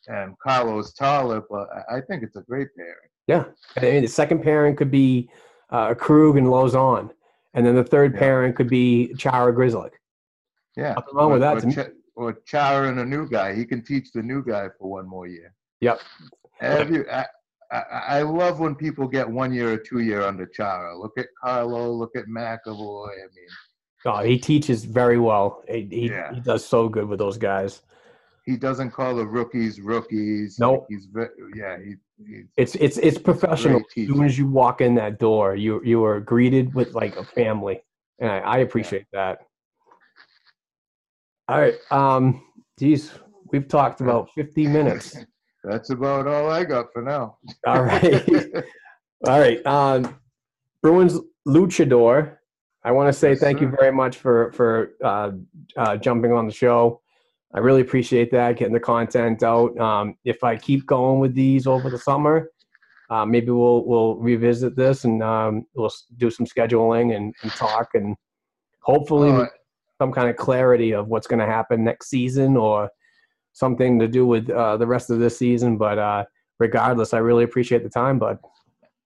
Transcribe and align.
and 0.08 0.38
Carlo's 0.40 0.94
taller. 0.94 1.44
But 1.50 1.68
I- 1.72 1.98
I 1.98 2.02
think 2.02 2.24
it's 2.24 2.36
a 2.38 2.42
great 2.42 2.70
pairing. 2.76 3.10
Yeah, 3.28 3.44
I 3.78 3.82
mean, 3.82 4.02
the 4.02 4.08
second 4.08 4.42
pairing 4.42 4.76
could 4.76 4.90
be 4.90 5.30
uh, 5.70 5.94
Krug 5.94 6.38
and 6.38 6.48
Lauzon, 6.48 7.12
and 7.58 7.66
then 7.66 7.76
the 7.76 7.84
third 7.84 8.14
Yeah. 8.14 8.20
pairing 8.20 8.54
could 8.54 8.70
be 8.70 9.14
Chara 9.16 9.52
Grizzly. 9.54 9.90
Yeah, 10.78 10.94
Nothing 10.94 11.16
wrong 11.16 11.32
with 11.32 11.42
or, 11.44 11.56
that 11.56 11.66
Or. 11.66 11.72
Ch- 11.72 11.92
or 12.16 12.34
Chara 12.46 12.88
and 12.88 13.00
a 13.00 13.06
new 13.06 13.28
guy. 13.28 13.54
He 13.54 13.66
can 13.66 13.84
teach 13.84 14.12
the 14.12 14.22
new 14.24 14.44
guy 14.44 14.70
for 14.80 14.90
one 14.90 15.08
more 15.08 15.28
year. 15.28 15.54
Yep. 15.82 16.00
Have 16.60 16.90
you? 16.92 17.06
I, 17.12 17.26
I, 17.72 17.82
I 17.92 18.22
love 18.22 18.60
when 18.60 18.76
people 18.76 19.08
get 19.08 19.28
one 19.30 19.52
year 19.54 19.74
or 19.74 19.78
two 19.78 20.00
year 20.00 20.22
under 20.24 20.46
Chara. 20.46 20.98
Look 20.98 21.14
at 21.18 21.28
Carlo. 21.44 21.92
Look 21.92 22.16
at 22.16 22.26
McAvoy. 22.28 23.10
I 23.10 23.28
mean, 23.36 23.50
Oh, 24.06 24.24
he 24.24 24.38
teaches 24.40 24.86
very 24.86 25.20
well. 25.20 25.64
He, 25.68 25.88
he, 25.92 26.10
Yeah. 26.10 26.34
he 26.34 26.40
does 26.40 26.64
so 26.66 26.88
good 26.90 27.08
with 27.08 27.20
those 27.20 27.38
guys. 27.38 27.82
He 28.48 28.56
doesn't 28.56 28.92
call 28.92 29.14
the 29.14 29.28
rookies 29.28 29.82
rookies. 29.82 30.58
Nope. 30.58 30.88
He's 30.90 31.10
yeah. 31.54 31.78
He, 31.78 31.96
he's 32.26 32.46
It's 32.56 32.76
it's 32.76 32.98
it's 32.98 33.18
professional. 33.18 33.82
As 33.82 34.08
soon 34.08 34.24
as 34.24 34.38
you 34.38 34.48
walk 34.48 34.80
in 34.80 34.96
that 34.96 35.20
door, 35.20 35.56
you 35.56 35.82
you 35.84 36.04
are 36.06 36.22
greeted 36.22 36.74
with 36.74 36.96
like 36.96 37.18
a 37.18 37.26
family, 37.26 37.82
and 38.20 38.32
I, 38.32 38.38
I 38.38 38.58
appreciate 38.60 39.06
that. 39.12 39.40
All 41.50 41.60
right, 41.60 41.76
um, 41.92 42.42
geez, 42.80 43.12
we've 43.52 43.68
talked 43.68 44.00
about 44.00 44.30
fifty 44.36 44.66
minutes. 44.66 45.18
That's 45.66 45.90
about 45.90 46.26
all 46.26 46.50
I 46.50 46.64
got 46.64 46.94
for 46.94 47.02
now. 47.02 47.38
All 47.66 47.82
right. 47.84 48.54
All 49.28 49.40
right. 49.40 49.66
Um, 49.66 50.18
Bruins 50.82 51.20
Luchador. 51.46 52.38
I 52.84 52.92
want 52.92 53.14
to 53.14 53.20
say 53.20 53.32
Yes, 53.32 53.42
thank 53.42 53.60
you 53.60 53.68
very 53.68 53.92
much 53.92 54.16
for 54.16 54.54
for 54.54 54.94
uh, 55.04 55.32
uh, 55.76 55.98
jumping 55.98 56.32
on 56.32 56.46
the 56.46 56.54
show. 56.54 57.02
I 57.54 57.60
really 57.60 57.82
appreciate 57.82 58.32
that, 58.32 58.58
getting 58.58 58.74
the 58.74 58.80
content 58.80 59.42
out. 59.42 59.78
Um, 59.80 60.18
if 60.26 60.44
I 60.44 60.58
keep 60.58 60.86
going 60.86 61.20
with 61.20 61.34
these 61.34 61.66
over 61.66 61.90
the 61.90 61.98
summer, 61.98 62.52
uh, 63.10 63.26
maybe 63.26 63.52
we'll 63.52 63.86
we'll 63.86 64.16
revisit 64.16 64.76
this 64.76 65.06
and 65.06 65.24
um, 65.24 65.66
we'll 65.76 65.92
do 66.18 66.30
some 66.30 66.46
scheduling 66.46 67.16
and, 67.16 67.34
and 67.42 67.52
talk 67.54 67.90
and 67.94 68.16
hopefully 68.82 69.48
some 70.00 70.12
kind 70.12 70.30
of 70.30 70.36
clarity 70.36 70.94
of 70.94 71.08
what's 71.08 71.28
going 71.28 71.40
to 71.40 71.46
happen 71.46 71.84
next 71.84 72.10
season 72.10 72.56
or 72.56 72.90
something 73.54 73.98
to 74.00 74.08
do 74.08 74.26
with 74.28 74.50
uh, 74.50 74.78
the 74.78 74.86
rest 74.86 75.10
of 75.10 75.20
this 75.20 75.38
season. 75.38 75.78
But 75.78 75.98
uh, 75.98 76.26
regardless, 76.60 77.14
I 77.14 77.20
really 77.20 77.44
appreciate 77.44 77.84
the 77.84 77.90
time, 77.90 78.20
bud. 78.20 78.38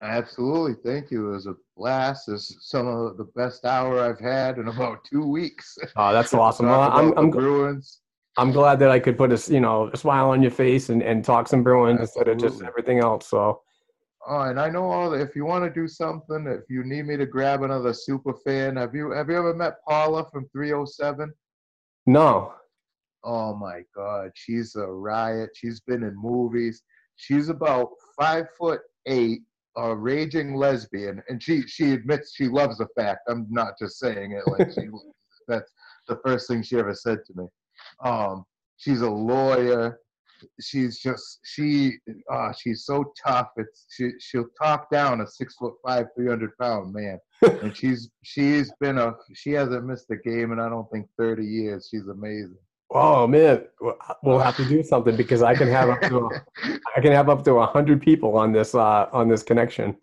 Absolutely. 0.01 0.75
Thank 0.83 1.11
you. 1.11 1.29
It 1.29 1.33
was 1.33 1.45
a 1.45 1.55
blast. 1.77 2.27
It's 2.27 2.57
some 2.59 2.87
of 2.87 3.17
the 3.17 3.25
best 3.35 3.65
hour 3.65 3.99
I've 3.99 4.19
had 4.19 4.57
in 4.57 4.67
about 4.67 5.03
two 5.05 5.25
weeks. 5.25 5.77
Oh, 5.95 6.11
that's 6.11 6.33
awesome. 6.33 6.65
Well, 6.71 6.81
I'm, 6.81 7.13
I'm, 7.17 7.29
Bruins. 7.29 8.00
I'm 8.37 8.51
glad 8.51 8.79
that 8.79 8.89
I 8.89 8.99
could 8.99 9.17
put 9.17 9.31
a 9.31 9.53
you 9.53 9.59
know 9.59 9.89
a 9.93 9.97
smile 9.97 10.29
on 10.29 10.41
your 10.41 10.51
face 10.51 10.89
and, 10.89 11.03
and 11.03 11.23
talk 11.23 11.47
some 11.47 11.63
Bruins 11.63 11.99
instead 11.99 12.27
of 12.27 12.37
just 12.37 12.61
everything 12.61 12.99
else. 12.99 13.27
So 13.27 13.61
Oh, 14.27 14.41
and 14.41 14.59
I 14.59 14.69
know 14.69 14.83
all 14.83 15.09
that. 15.09 15.21
If 15.21 15.35
you 15.35 15.45
want 15.45 15.63
to 15.63 15.81
do 15.81 15.87
something, 15.87 16.45
if 16.47 16.69
you 16.69 16.83
need 16.83 17.07
me 17.07 17.17
to 17.17 17.25
grab 17.25 17.63
another 17.63 17.91
super 17.91 18.33
fan, 18.45 18.75
have 18.75 18.93
you 18.93 19.11
have 19.11 19.29
you 19.29 19.37
ever 19.37 19.53
met 19.53 19.83
Paula 19.87 20.25
from 20.31 20.47
307? 20.53 21.33
no, 22.05 22.53
Oh 23.23 23.55
my 23.55 23.83
God, 23.95 24.31
she's 24.33 24.75
a 24.75 24.85
riot. 24.85 25.51
She's 25.55 25.79
been 25.81 26.03
in 26.03 26.15
movies. 26.15 26.81
She's 27.17 27.49
about 27.49 27.89
five 28.19 28.45
foot 28.57 28.81
eight, 29.05 29.41
a 29.77 29.95
raging 29.95 30.55
lesbian, 30.55 31.21
and 31.29 31.41
she 31.41 31.61
she 31.63 31.91
admits 31.91 32.33
she 32.35 32.47
loves 32.47 32.77
the 32.77 32.87
fact. 32.95 33.21
I'm 33.27 33.47
not 33.49 33.77
just 33.79 33.99
saying 33.99 34.31
it 34.31 34.47
like 34.47 34.71
she. 34.71 34.87
that's 35.47 35.71
the 36.07 36.19
first 36.23 36.47
thing 36.47 36.63
she 36.63 36.77
ever 36.77 36.93
said 36.93 37.19
to 37.25 37.33
me. 37.35 37.45
Um, 38.03 38.45
she's 38.77 39.01
a 39.01 39.09
lawyer. 39.09 39.99
She's 40.59 40.99
just 40.99 41.39
she. 41.43 41.93
Uh, 42.31 42.51
she's 42.59 42.83
so 42.85 43.13
tough. 43.25 43.49
It's 43.57 43.85
she. 43.95 44.11
She'll 44.19 44.49
talk 44.59 44.89
down 44.89 45.21
a 45.21 45.27
six 45.27 45.55
foot 45.55 45.73
five, 45.85 46.07
three 46.15 46.27
hundred 46.27 46.57
pound 46.59 46.93
man, 46.93 47.19
and 47.61 47.75
she's 47.75 48.09
she's 48.23 48.71
been 48.79 48.97
a 48.97 49.13
she 49.35 49.51
hasn't 49.51 49.85
missed 49.85 50.09
a 50.09 50.15
game 50.17 50.51
in 50.51 50.59
I 50.59 50.67
don't 50.69 50.89
think 50.91 51.07
thirty 51.17 51.45
years. 51.45 51.89
She's 51.91 52.07
amazing. 52.07 52.57
oh 52.89 53.27
man, 53.27 53.65
Well, 54.23 54.39
have 54.39 54.57
to 54.57 54.65
do 54.67 54.81
something 54.83 55.15
because 55.15 55.41
I 55.43 55.53
can 55.55 55.67
have 55.67 55.89
up 55.89 56.01
to 56.01 56.17
a, 56.25 56.29
I 56.97 57.01
can 57.01 57.11
have 57.11 57.29
up 57.29 57.45
to 57.45 57.53
a 57.59 57.65
hundred 57.67 58.01
people 58.01 58.35
on 58.35 58.51
this 58.51 58.73
uh, 58.73 59.07
on 59.13 59.29
this 59.29 59.43
connection. 59.43 59.95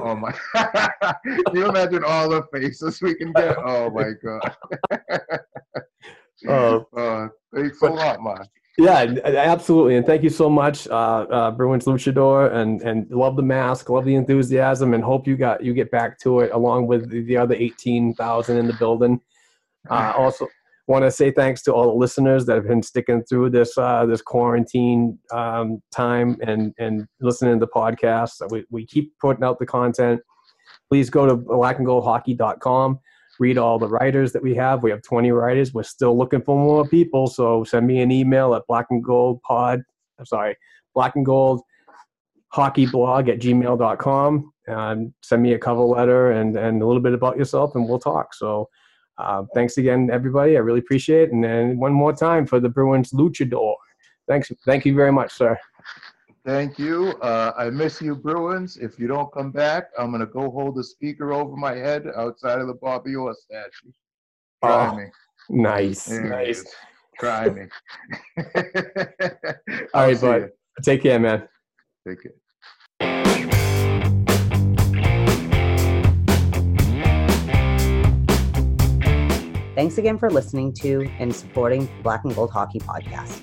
Oh 0.00 0.14
my! 0.14 0.32
Can 1.24 1.54
you 1.54 1.68
imagine 1.68 2.04
all 2.04 2.28
the 2.30 2.44
faces 2.52 3.02
we 3.02 3.16
can 3.16 3.32
get? 3.32 3.56
Oh 3.58 3.90
my 3.90 4.12
god! 4.24 5.40
Oh. 6.48 6.86
Uh, 6.96 7.28
thanks 7.54 7.80
a 7.82 7.86
lot, 7.86 8.20
Mark. 8.20 8.48
Yeah, 8.76 9.14
absolutely, 9.24 9.94
and 9.94 10.04
thank 10.04 10.24
you 10.24 10.30
so 10.30 10.50
much, 10.50 10.88
uh, 10.88 11.26
uh, 11.30 11.50
Bruins 11.52 11.84
Luchador, 11.84 12.52
and 12.52 12.82
and 12.82 13.08
love 13.08 13.36
the 13.36 13.42
mask, 13.42 13.88
love 13.88 14.04
the 14.04 14.16
enthusiasm, 14.16 14.94
and 14.94 15.04
hope 15.04 15.28
you 15.28 15.36
got 15.36 15.62
you 15.62 15.72
get 15.72 15.92
back 15.92 16.18
to 16.20 16.40
it 16.40 16.50
along 16.52 16.88
with 16.88 17.08
the, 17.08 17.22
the 17.22 17.36
other 17.36 17.54
eighteen 17.54 18.14
thousand 18.14 18.56
in 18.56 18.66
the 18.66 18.72
building. 18.72 19.20
Uh, 19.88 20.12
also, 20.16 20.48
want 20.88 21.04
to 21.04 21.10
say 21.10 21.30
thanks 21.30 21.62
to 21.62 21.72
all 21.72 21.86
the 21.86 21.98
listeners 21.98 22.46
that 22.46 22.56
have 22.56 22.66
been 22.66 22.82
sticking 22.82 23.22
through 23.22 23.50
this 23.50 23.78
uh, 23.78 24.06
this 24.06 24.20
quarantine 24.20 25.20
um, 25.30 25.80
time 25.92 26.36
and 26.44 26.74
and 26.78 27.06
listening 27.20 27.60
to 27.60 27.60
the 27.60 27.70
podcast. 27.70 28.50
We 28.50 28.64
we 28.70 28.86
keep 28.86 29.12
putting 29.20 29.44
out 29.44 29.60
the 29.60 29.66
content. 29.66 30.20
Please 30.90 31.10
go 31.10 31.26
to 31.26 31.36
blackandgoldhockey.com 31.36 32.98
read 33.38 33.58
all 33.58 33.78
the 33.78 33.88
writers 33.88 34.32
that 34.32 34.42
we 34.42 34.54
have. 34.54 34.82
We 34.82 34.90
have 34.90 35.02
20 35.02 35.30
writers. 35.32 35.74
We're 35.74 35.82
still 35.82 36.16
looking 36.16 36.42
for 36.42 36.56
more 36.56 36.86
people. 36.86 37.26
So 37.26 37.64
send 37.64 37.86
me 37.86 38.00
an 38.00 38.10
email 38.10 38.54
at 38.54 38.66
black 38.66 38.86
and 38.90 39.02
gold 39.02 39.42
pod. 39.42 39.82
I'm 40.18 40.26
sorry, 40.26 40.56
black 40.94 41.16
and 41.16 41.26
gold 41.26 41.62
hockey 42.48 42.86
blog 42.86 43.28
at 43.28 43.40
gmail.com 43.40 44.52
and 44.66 45.12
send 45.22 45.42
me 45.42 45.54
a 45.54 45.58
cover 45.58 45.82
letter 45.82 46.30
and, 46.30 46.56
and 46.56 46.80
a 46.80 46.86
little 46.86 47.02
bit 47.02 47.12
about 47.12 47.36
yourself 47.36 47.74
and 47.74 47.88
we'll 47.88 47.98
talk. 47.98 48.32
So 48.32 48.68
uh, 49.18 49.44
thanks 49.54 49.76
again, 49.76 50.08
everybody. 50.12 50.56
I 50.56 50.60
really 50.60 50.78
appreciate 50.78 51.28
it. 51.28 51.32
And 51.32 51.42
then 51.42 51.78
one 51.78 51.92
more 51.92 52.12
time 52.12 52.46
for 52.46 52.60
the 52.60 52.68
Bruins 52.68 53.12
luchador. 53.12 53.74
Thanks. 54.28 54.50
Thank 54.64 54.86
you 54.86 54.94
very 54.94 55.12
much, 55.12 55.32
sir. 55.32 55.58
Thank 56.44 56.78
you. 56.78 57.10
Uh, 57.22 57.52
I 57.56 57.70
miss 57.70 58.02
you, 58.02 58.14
Bruins. 58.14 58.76
If 58.76 58.98
you 58.98 59.06
don't 59.06 59.32
come 59.32 59.50
back, 59.50 59.84
I'm 59.98 60.10
gonna 60.12 60.26
go 60.26 60.50
hold 60.50 60.76
the 60.76 60.84
speaker 60.84 61.32
over 61.32 61.56
my 61.56 61.74
head 61.74 62.06
outside 62.16 62.58
of 62.58 62.66
the 62.66 62.74
Bobby 62.74 63.14
Orr 63.16 63.34
statue. 63.34 63.90
Try 64.62 64.88
Oh, 64.88 64.96
me. 64.96 65.04
Nice. 65.48 66.04
There 66.06 66.24
nice. 66.24 66.64
Try 67.18 67.48
me. 67.48 67.62
All 68.38 68.44
right, 68.44 69.88
I'll 69.94 70.06
right, 70.06 70.16
see 70.18 70.26
bud. 70.26 70.40
ya. 70.42 70.46
Take 70.82 71.02
care, 71.02 71.18
man. 71.18 71.48
Take 72.06 72.22
care. 72.22 72.32
Thanks 79.74 79.98
again 79.98 80.18
for 80.18 80.30
listening 80.30 80.72
to 80.74 81.02
and 81.18 81.34
supporting 81.34 81.88
Black 82.02 82.24
and 82.24 82.34
Gold 82.34 82.50
Hockey 82.52 82.78
Podcast. 82.78 83.42